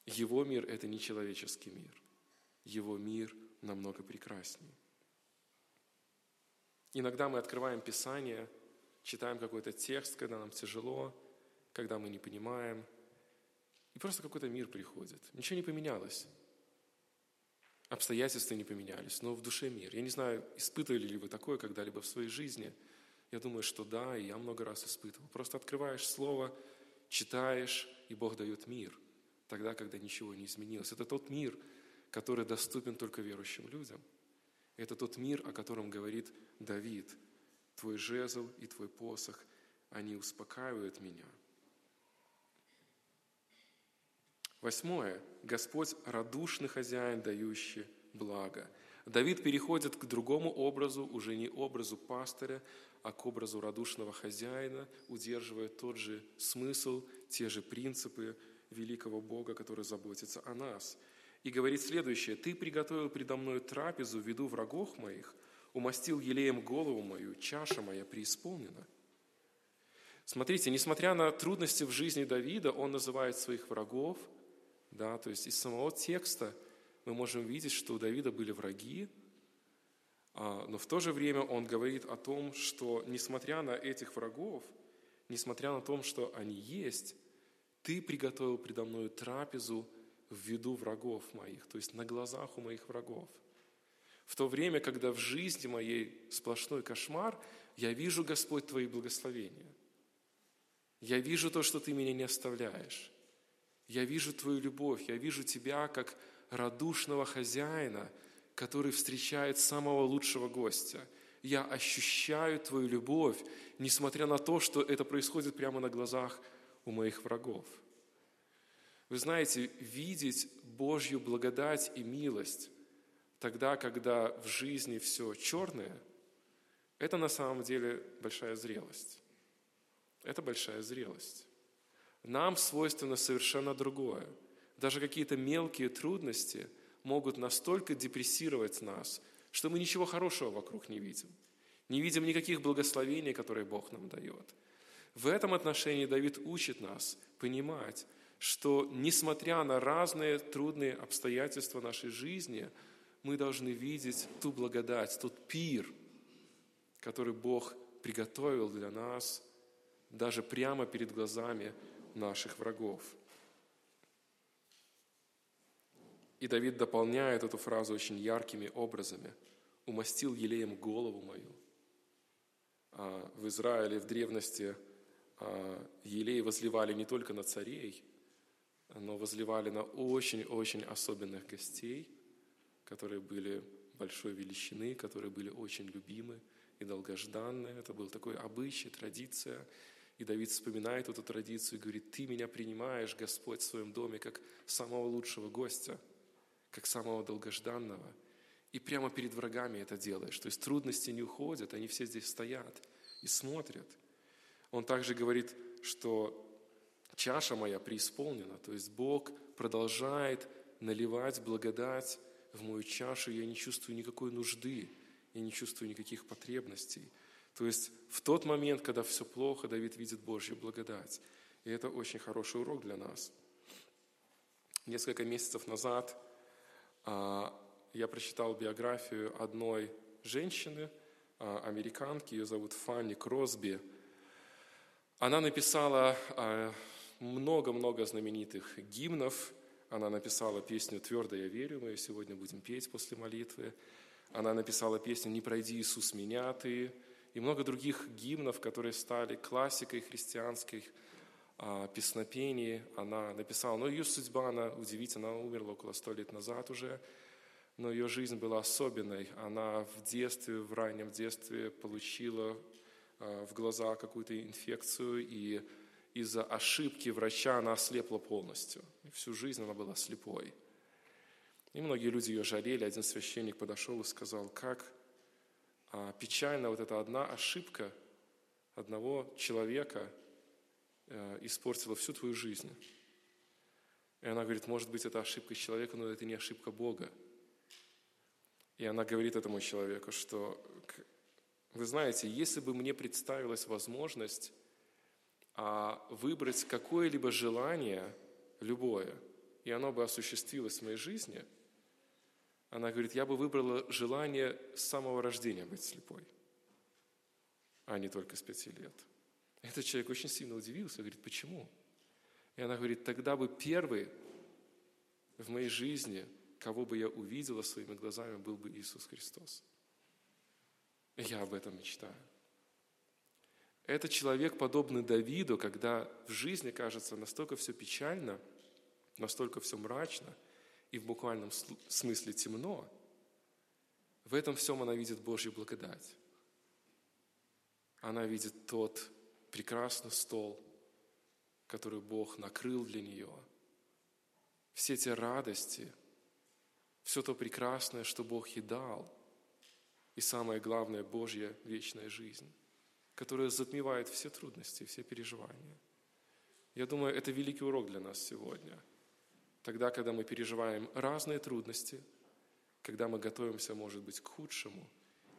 Его 0.05 0.45
мир– 0.45 0.65
это 0.69 0.87
не 0.87 0.99
человеческий 0.99 1.71
мир. 1.71 2.01
Его 2.63 2.97
мир 2.97 3.35
намного 3.63 4.03
прекраснее. 4.03 4.73
Иногда 6.93 7.27
мы 7.27 7.39
открываем 7.39 7.81
Писание, 7.81 8.47
читаем 9.03 9.39
какой-то 9.39 9.71
текст, 9.71 10.15
когда 10.15 10.37
нам 10.37 10.51
тяжело, 10.51 11.13
когда 11.73 11.97
мы 11.97 12.09
не 12.09 12.19
понимаем, 12.19 12.85
и 13.95 13.99
просто 13.99 14.21
какой-то 14.21 14.47
мир 14.47 14.67
приходит. 14.67 15.21
Ничего 15.33 15.57
не 15.57 15.63
поменялось. 15.63 16.27
Обстоятельства 17.89 18.55
не 18.55 18.63
поменялись, 18.63 19.21
но 19.21 19.35
в 19.35 19.41
душе 19.41 19.69
мир. 19.69 19.95
Я 19.95 20.01
не 20.01 20.09
знаю, 20.09 20.43
испытывали 20.57 21.07
ли 21.07 21.17
вы 21.17 21.29
такое 21.29 21.57
когда-либо 21.57 22.01
в 22.01 22.05
своей 22.05 22.29
жизни. 22.29 22.73
Я 23.31 23.39
думаю, 23.39 23.63
что 23.63 23.83
да, 23.83 24.17
и 24.17 24.25
я 24.25 24.37
много 24.37 24.65
раз 24.65 24.85
испытывал. 24.85 25.27
Просто 25.29 25.57
открываешь 25.57 26.07
Слово, 26.07 26.55
читаешь, 27.09 27.87
и 28.09 28.15
Бог 28.15 28.35
дает 28.35 28.67
мир, 28.67 28.97
тогда, 29.47 29.75
когда 29.75 29.97
ничего 29.97 30.33
не 30.33 30.45
изменилось. 30.45 30.91
Это 30.91 31.05
тот 31.05 31.29
мир, 31.29 31.57
который 32.13 32.45
доступен 32.45 32.95
только 32.95 33.23
верующим 33.23 33.67
людям. 33.69 33.99
Это 34.77 34.95
тот 34.95 35.17
мир, 35.17 35.41
о 35.47 35.51
котором 35.51 35.89
говорит 35.89 36.31
Давид. 36.59 37.17
Твой 37.75 37.97
жезл 37.97 38.47
и 38.59 38.67
твой 38.67 38.87
посох, 38.87 39.43
они 39.89 40.15
успокаивают 40.15 41.01
меня. 41.01 41.25
Восьмое. 44.61 45.19
Господь– 45.41 45.95
радушный 46.05 46.67
хозяин, 46.67 47.23
дающий 47.23 47.87
благо. 48.13 48.69
Давид 49.07 49.41
переходит 49.41 49.95
к 49.95 50.05
другому 50.05 50.51
образу, 50.51 51.07
уже 51.07 51.35
не 51.35 51.49
образу 51.49 51.97
пастыря, 51.97 52.61
а 53.01 53.11
к 53.11 53.25
образу 53.25 53.59
радушного 53.59 54.13
хозяина, 54.13 54.87
удерживая 55.07 55.67
тот 55.67 55.97
же 55.97 56.23
смысл, 56.37 57.03
те 57.29 57.49
же 57.49 57.63
принципы 57.63 58.37
великого 58.69 59.19
Бога, 59.19 59.55
который 59.55 59.83
заботится 59.83 60.43
о 60.45 60.53
нас– 60.53 60.95
и 61.43 61.49
говорит 61.49 61.81
следующее. 61.81 62.35
«Ты 62.35 62.55
приготовил 62.55 63.09
предо 63.09 63.35
мною 63.35 63.61
трапезу 63.61 64.19
в 64.19 64.27
виду 64.27 64.47
врагов 64.47 64.97
моих, 64.97 65.35
умастил 65.73 66.19
елеем 66.19 66.61
голову 66.61 67.01
мою, 67.01 67.35
чаша 67.35 67.81
моя 67.81 68.05
преисполнена». 68.05 68.87
Смотрите, 70.25 70.71
несмотря 70.71 71.13
на 71.13 71.31
трудности 71.31 71.83
в 71.83 71.91
жизни 71.91 72.23
Давида, 72.23 72.71
он 72.71 72.93
называет 72.93 73.37
своих 73.37 73.69
врагов, 73.69 74.17
да, 74.91 75.17
то 75.17 75.29
есть 75.29 75.47
из 75.47 75.59
самого 75.59 75.91
текста 75.91 76.55
мы 77.03 77.13
можем 77.13 77.45
видеть, 77.45 77.73
что 77.73 77.95
у 77.95 77.99
Давида 77.99 78.31
были 78.31 78.51
враги, 78.51 79.09
а, 80.33 80.65
но 80.67 80.77
в 80.77 80.85
то 80.85 81.01
же 81.01 81.11
время 81.11 81.41
он 81.41 81.65
говорит 81.65 82.05
о 82.05 82.15
том, 82.15 82.53
что 82.53 83.03
несмотря 83.05 83.61
на 83.61 83.71
этих 83.71 84.15
врагов, 84.15 84.63
несмотря 85.27 85.73
на 85.73 85.81
то, 85.81 86.01
что 86.03 86.33
они 86.35 86.53
есть, 86.53 87.15
ты 87.81 88.01
приготовил 88.01 88.57
предо 88.57 88.85
мною 88.85 89.09
трапезу 89.09 89.85
в 90.33 90.47
виду 90.47 90.75
врагов 90.75 91.23
моих, 91.33 91.65
то 91.67 91.77
есть 91.77 91.93
на 91.93 92.05
глазах 92.05 92.57
у 92.57 92.61
моих 92.61 92.87
врагов. 92.89 93.29
В 94.25 94.35
то 94.35 94.47
время, 94.47 94.79
когда 94.79 95.11
в 95.11 95.17
жизни 95.17 95.67
моей 95.67 96.27
сплошной 96.31 96.81
кошмар, 96.81 97.39
я 97.77 97.93
вижу, 97.93 98.23
Господь, 98.23 98.67
Твои 98.67 98.87
благословения. 98.87 99.71
Я 101.01 101.19
вижу 101.19 101.51
то, 101.51 101.61
что 101.61 101.79
Ты 101.79 101.93
меня 101.93 102.13
не 102.13 102.23
оставляешь. 102.23 103.11
Я 103.87 104.05
вижу 104.05 104.33
Твою 104.33 104.59
любовь, 104.59 105.03
я 105.07 105.17
вижу 105.17 105.43
Тебя 105.43 105.87
как 105.87 106.17
радушного 106.49 107.25
хозяина, 107.25 108.09
который 108.55 108.91
встречает 108.91 109.57
самого 109.57 110.03
лучшего 110.03 110.47
гостя. 110.47 111.05
Я 111.41 111.65
ощущаю 111.65 112.59
Твою 112.59 112.87
любовь, 112.87 113.37
несмотря 113.77 114.25
на 114.25 114.37
то, 114.37 114.59
что 114.59 114.81
это 114.81 115.03
происходит 115.03 115.55
прямо 115.57 115.79
на 115.79 115.89
глазах 115.89 116.39
у 116.85 116.91
моих 116.91 117.23
врагов– 117.23 117.65
вы 119.13 119.19
знаете, 119.19 119.69
видеть 119.79 120.47
Божью 120.63 121.19
благодать 121.19 121.91
и 121.93 122.01
милость 122.01 122.71
тогда, 123.37 123.77
когда 123.77 124.29
в 124.41 124.47
жизни 124.47 124.97
все 124.97 125.35
черное, 125.35 126.01
это 126.97 127.17
на 127.17 127.27
самом 127.27 127.61
деле 127.61 128.01
большая 128.23 128.55
зрелость. 128.55 129.19
Это 130.23 130.41
большая 130.41 130.81
зрелость. 130.81 131.45
Нам 132.23 132.57
свойственно 132.57 133.15
совершенно 133.15 133.75
другое. 133.75 134.27
Даже 134.77 134.99
какие-то 134.99 135.37
мелкие 135.37 135.89
трудности 135.89 136.67
могут 137.03 137.37
настолько 137.37 137.93
депрессировать 137.93 138.81
нас, 138.81 139.21
что 139.51 139.69
мы 139.69 139.77
ничего 139.77 140.05
хорошего 140.05 140.49
вокруг 140.49 140.89
не 140.89 140.97
видим. 140.97 141.29
Не 141.87 142.01
видим 142.01 142.25
никаких 142.25 142.63
благословений, 142.63 143.33
которые 143.33 143.63
Бог 143.63 143.91
нам 143.91 144.09
дает. 144.09 144.55
В 145.13 145.27
этом 145.27 145.53
отношении 145.53 146.07
Давид 146.07 146.39
учит 146.39 146.81
нас 146.81 147.19
понимать, 147.37 148.07
что 148.43 148.89
несмотря 148.91 149.63
на 149.63 149.79
разные 149.79 150.37
трудные 150.37 150.95
обстоятельства 150.95 151.79
нашей 151.79 152.09
жизни, 152.09 152.69
мы 153.23 153.37
должны 153.37 153.69
видеть 153.69 154.27
ту 154.41 154.51
благодать, 154.51 155.17
тот 155.21 155.47
пир, 155.47 155.87
который 156.99 157.33
Бог 157.33 157.73
приготовил 158.01 158.67
для 158.67 158.91
нас 158.91 159.41
даже 160.09 160.43
прямо 160.43 160.85
перед 160.85 161.13
глазами 161.13 161.71
наших 162.15 162.59
врагов. 162.59 163.01
И 166.41 166.47
Давид 166.49 166.75
дополняет 166.75 167.45
эту 167.45 167.57
фразу 167.57 167.93
очень 167.93 168.17
яркими 168.17 168.69
образами. 168.75 169.31
«Умастил 169.85 170.33
елеем 170.33 170.75
голову 170.75 171.21
мою». 171.21 171.55
А 172.91 173.31
в 173.37 173.47
Израиле 173.47 173.99
в 173.99 174.05
древности 174.05 174.75
а, 175.39 175.87
елей 176.03 176.41
возливали 176.41 176.91
не 176.91 177.05
только 177.05 177.33
на 177.33 177.43
царей, 177.43 178.03
но 178.95 179.17
возливали 179.17 179.69
на 179.69 179.83
очень-очень 179.83 180.83
особенных 180.83 181.47
гостей, 181.47 182.07
которые 182.85 183.19
были 183.19 183.63
большой 183.97 184.33
величины, 184.33 184.95
которые 184.95 185.31
были 185.31 185.49
очень 185.49 185.85
любимы 185.85 186.39
и 186.79 186.85
долгожданны. 186.85 187.67
Это 187.67 187.93
был 187.93 188.07
такой 188.07 188.35
обычай, 188.35 188.89
традиция. 188.89 189.65
И 190.19 190.25
Давид 190.25 190.49
вспоминает 190.49 191.09
эту 191.09 191.23
традицию 191.23 191.79
и 191.79 191.81
говорит, 191.81 192.11
«Ты 192.11 192.27
меня 192.27 192.47
принимаешь, 192.47 193.15
Господь, 193.15 193.61
в 193.61 193.65
своем 193.65 193.93
доме, 193.93 194.19
как 194.19 194.41
самого 194.65 195.07
лучшего 195.07 195.49
гостя, 195.49 195.99
как 196.71 196.85
самого 196.85 197.23
долгожданного». 197.23 198.13
И 198.71 198.79
прямо 198.79 199.09
перед 199.09 199.33
врагами 199.33 199.79
это 199.79 199.97
делаешь. 199.97 200.37
То 200.39 200.47
есть 200.47 200.61
трудности 200.61 201.11
не 201.11 201.21
уходят, 201.21 201.73
они 201.73 201.87
все 201.87 202.05
здесь 202.05 202.27
стоят 202.27 202.81
и 203.21 203.27
смотрят. 203.27 203.87
Он 204.71 204.83
также 204.83 205.13
говорит, 205.13 205.55
что 205.83 206.52
чаша 207.15 207.55
моя 207.55 207.79
преисполнена. 207.79 208.57
То 208.59 208.73
есть 208.73 208.91
Бог 208.91 209.31
продолжает 209.55 210.47
наливать 210.79 211.41
благодать 211.41 212.19
в 212.53 212.61
мою 212.61 212.83
чашу, 212.83 213.31
я 213.31 213.45
не 213.45 213.55
чувствую 213.55 213.95
никакой 213.95 214.31
нужды 214.31 214.89
и 215.33 215.39
не 215.39 215.51
чувствую 215.51 215.89
никаких 215.89 216.27
потребностей. 216.27 217.11
То 217.55 217.65
есть 217.65 217.91
в 218.09 218.21
тот 218.21 218.45
момент, 218.45 218.81
когда 218.81 219.03
все 219.03 219.25
плохо, 219.25 219.67
Давид 219.67 219.95
видит 219.97 220.19
Божью 220.21 220.55
благодать. 220.55 221.21
И 221.63 221.71
это 221.71 221.89
очень 221.89 222.19
хороший 222.19 222.61
урок 222.61 222.81
для 222.81 222.97
нас. 222.97 223.31
Несколько 224.85 225.23
месяцев 225.23 225.65
назад 225.67 226.17
а, 227.05 227.53
я 227.93 228.07
прочитал 228.07 228.53
биографию 228.53 229.41
одной 229.41 229.91
женщины, 230.23 230.89
а, 231.39 231.59
американки, 231.65 232.33
ее 232.33 232.45
зовут 232.45 232.73
Фанни 232.73 233.13
Кросби. 233.13 233.79
Она 235.19 235.39
написала 235.39 236.17
а, 236.31 236.73
много-много 237.19 238.05
знаменитых 238.05 238.79
гимнов. 238.89 239.53
Она 239.89 240.09
написала 240.09 240.61
песню 240.61 240.99
«Твердо 240.99 241.35
я 241.35 241.47
верю», 241.47 241.79
мы 241.81 241.91
ее 241.91 241.97
сегодня 241.97 242.35
будем 242.35 242.61
петь 242.61 242.91
после 242.91 243.17
молитвы. 243.17 243.73
Она 244.31 244.53
написала 244.53 244.99
песню 244.99 245.31
«Не 245.31 245.41
пройди, 245.41 245.77
Иисус, 245.77 246.13
меня 246.13 246.51
ты», 246.53 246.91
и 247.33 247.39
много 247.39 247.63
других 247.63 248.07
гимнов, 248.09 248.59
которые 248.59 248.93
стали 248.93 249.35
классикой 249.35 250.01
христианской 250.01 250.83
а, 251.57 251.87
песнопений. 251.87 252.81
Она 252.95 253.33
написала, 253.33 253.77
но 253.77 253.87
ее 253.87 254.03
судьба, 254.03 254.49
она 254.49 254.67
удивительна, 254.69 255.29
она 255.29 255.39
умерла 255.39 255.73
около 255.73 255.93
сто 255.93 256.13
лет 256.13 256.31
назад 256.31 256.69
уже, 256.69 256.99
но 257.77 257.91
ее 257.91 258.07
жизнь 258.07 258.37
была 258.37 258.59
особенной. 258.59 259.29
Она 259.37 259.85
в 259.95 260.03
детстве, 260.03 260.59
в 260.59 260.73
раннем 260.73 261.11
детстве 261.11 261.71
получила 261.71 262.57
а, 263.19 263.45
в 263.45 263.53
глаза 263.53 263.95
какую-то 263.95 264.39
инфекцию, 264.39 265.27
и 265.27 265.61
из-за 266.13 266.43
ошибки 266.43 267.09
врача 267.09 267.57
она 267.57 267.73
ослепла 267.73 268.17
полностью. 268.17 268.83
И 269.03 269.09
всю 269.11 269.33
жизнь 269.33 269.63
она 269.63 269.73
была 269.73 269.95
слепой. 269.95 270.53
И 271.73 271.81
многие 271.81 272.09
люди 272.09 272.31
ее 272.31 272.43
жалели. 272.43 272.83
Один 272.83 273.03
священник 273.03 273.57
подошел 273.57 273.99
и 273.99 274.03
сказал, 274.03 274.49
как 274.49 274.91
а 275.91 276.11
печально 276.13 276.69
вот 276.69 276.79
эта 276.79 276.99
одна 276.99 277.25
ошибка 277.25 277.91
одного 278.73 279.31
человека 279.37 280.11
э, 281.05 281.39
испортила 281.41 281.95
всю 281.95 282.13
твою 282.13 282.33
жизнь. 282.33 282.69
И 284.21 284.27
она 284.27 284.43
говорит, 284.43 284.67
может 284.67 284.89
быть, 284.89 285.05
это 285.05 285.19
ошибка 285.19 285.53
человека, 285.53 285.95
но 285.95 286.07
это 286.07 286.25
не 286.25 286.33
ошибка 286.33 286.71
Бога. 286.71 287.11
И 288.79 288.85
она 288.85 289.05
говорит 289.05 289.35
этому 289.35 289.59
человеку, 289.59 290.11
что, 290.11 290.59
вы 291.73 291.85
знаете, 291.85 292.27
если 292.27 292.59
бы 292.59 292.73
мне 292.73 292.93
представилась 292.93 293.67
возможность 293.67 294.51
а, 295.55 296.05
выбрать 296.09 296.63
какое-либо 296.65 297.31
желание, 297.31 298.13
любое, 298.59 299.13
и 299.63 299.71
оно 299.71 299.91
бы 299.91 300.03
осуществилось 300.03 300.79
в 300.79 300.81
моей 300.83 300.97
жизни– 300.97 301.43
она 302.73 302.91
говорит, 302.91 303.13
я 303.13 303.27
бы 303.27 303.37
выбрала 303.37 303.85
желание 303.91 304.59
с 304.75 304.81
самого 304.81 305.21
рождения 305.21 305.63
быть 305.63 305.83
слепой, 305.83 306.23
а 307.85 307.99
не 307.99 308.09
только 308.09 308.35
с 308.35 308.41
пяти 308.41 308.71
лет. 308.71 308.93
Этот 309.61 309.85
человек 309.85 310.09
очень 310.09 310.27
сильно 310.27 310.55
удивился, 310.55 310.97
говорит, 310.97 311.21
почему? 311.21 311.69
И 312.55 312.63
она 312.63 312.75
говорит, 312.75 313.03
тогда 313.03 313.37
бы 313.37 313.47
первый 313.47 314.09
в 315.37 315.49
моей 315.51 315.69
жизни, 315.69 316.25
кого 316.57 316.83
бы 316.83 316.97
я 316.97 317.09
увидела 317.09 317.61
своими 317.61 317.93
глазами, 317.93 318.37
был 318.37 318.57
бы 318.57 318.71
Иисус 318.71 319.05
Христос. 319.05 319.63
Я 321.15 321.43
об 321.43 321.53
этом 321.53 321.77
мечтаю. 321.77 322.15
Это 323.85 324.07
человек, 324.07 324.57
подобный 324.57 325.03
Давиду, 325.03 325.57
когда 325.57 326.09
в 326.27 326.31
жизни 326.31 326.71
кажется 326.71 327.15
настолько 327.15 327.55
все 327.55 327.73
печально, 327.73 328.39
настолько 329.17 329.59
все 329.59 329.77
мрачно– 329.77 330.33
и 330.93 330.99
в 330.99 331.05
буквальном 331.05 331.49
смысле 331.87 332.33
темно, 332.33 332.87
в 334.25 334.35
этом 334.35 334.55
всем 334.55 334.83
она 334.83 334.93
видит 334.93 335.19
Божью 335.21 335.51
благодать. 335.51 336.15
Она 337.99 338.27
видит 338.27 338.67
тот 338.67 339.09
прекрасный 339.49 340.11
стол, 340.11 340.63
который 341.65 341.99
Бог 341.99 342.37
накрыл 342.37 342.85
для 342.85 343.01
нее. 343.01 343.33
Все 344.75 344.95
те 344.95 345.15
радости, 345.15 345.91
все 347.01 347.23
то 347.23 347.33
прекрасное, 347.33 348.03
что 348.03 348.23
Бог 348.23 348.47
ей 348.49 348.61
дал. 348.61 349.11
И 350.13 350.21
самое 350.21 350.61
главное, 350.61 351.03
Божья 351.03 351.57
вечная 351.63 352.07
жизнь, 352.07 352.53
которая 353.15 353.49
затмевает 353.49 354.07
все 354.09 354.29
трудности, 354.29 354.83
все 354.85 355.03
переживания. 355.03 355.77
Я 356.75 356.85
думаю, 356.85 357.15
это 357.15 357.31
великий 357.31 357.63
урок 357.63 357.87
для 357.87 357.99
нас 357.99 358.19
сегодня– 358.19 358.79
тогда, 359.63 359.89
когда 359.89 360.11
мы 360.11 360.23
переживаем 360.23 360.89
разные 360.93 361.39
трудности, 361.39 362.03
когда 362.81 363.07
мы 363.07 363.17
готовимся, 363.17 363.73
может 363.73 364.03
быть, 364.03 364.19
к 364.19 364.27
худшему, 364.27 364.87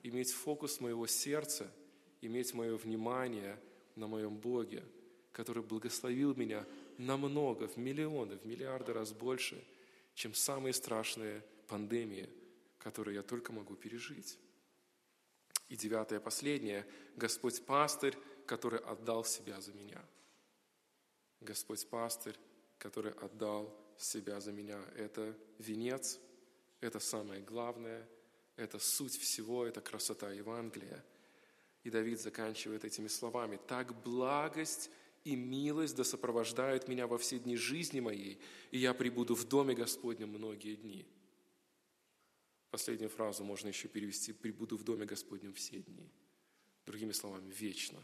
иметь 0.03 0.33
фокус 0.33 0.81
моего 0.81 1.07
сердца, 1.07 1.71
иметь 2.23 2.55
мое 2.55 2.77
внимание 2.77 3.61
на 3.97 4.07
моем 4.07 4.37
Боге, 4.37 4.83
который 5.31 5.63
благословил 5.63 6.35
меня 6.35 6.67
намного, 6.97 7.69
в 7.69 7.77
миллионы, 7.77 8.39
в 8.39 8.47
миллиарды 8.47 8.93
раз 8.93 9.13
больше, 9.13 9.63
чем 10.15 10.33
самые 10.33 10.73
страшные 10.73 11.43
пандемии, 11.69 12.31
которые 12.79 13.17
я 13.17 13.23
только 13.23 13.53
могу 13.53 13.77
пережить. 13.77 14.39
И 15.69 15.77
девятое, 15.77 16.21
последнее. 16.21 16.87
Господь 17.17 17.65
пастырь, 17.65 18.17
который 18.47 18.81
отдал 18.81 19.25
себя 19.25 19.61
за 19.61 19.73
меня. 19.73 20.05
Господь 21.41 21.87
пастырь, 21.89 22.39
который 22.79 23.13
отдал 23.13 23.75
себя 23.97 24.41
за 24.41 24.53
меня. 24.53 24.83
Это 24.97 25.37
венец, 25.59 26.19
это 26.81 27.01
самое 27.01 27.41
главное, 27.43 28.07
это 28.57 28.79
суть 28.79 29.17
всего, 29.17 29.67
это 29.67 29.81
красота 29.81 30.31
Евангелия. 30.31 31.05
И 31.83 31.91
Давид 31.91 32.21
заканчивает 32.21 32.85
этими 32.85 33.09
словами. 33.09 33.59
«Так 33.69 34.03
благость 34.03 34.91
и 35.25 35.37
милость 35.37 35.97
да 35.97 36.05
сопровождают 36.05 36.89
меня 36.89 37.07
во 37.07 37.19
все 37.19 37.39
дни 37.39 37.57
жизни 37.57 38.01
моей, 38.01 38.41
и 38.71 38.79
я 38.79 38.95
прибуду 38.95 39.35
в 39.35 39.47
доме 39.47 39.75
Господнем 39.75 40.31
многие 40.31 40.77
дни». 40.77 41.07
Последнюю 42.75 43.09
фразу 43.09 43.45
можно 43.45 43.69
еще 43.69 43.87
перевести 43.87 44.33
«прибуду 44.33 44.77
в 44.77 44.83
доме 44.83 45.07
Господнем 45.07 45.53
все 45.55 45.79
дни». 45.79 46.11
Другими 46.87 47.13
словами, 47.13 47.53
вечно. 47.53 48.03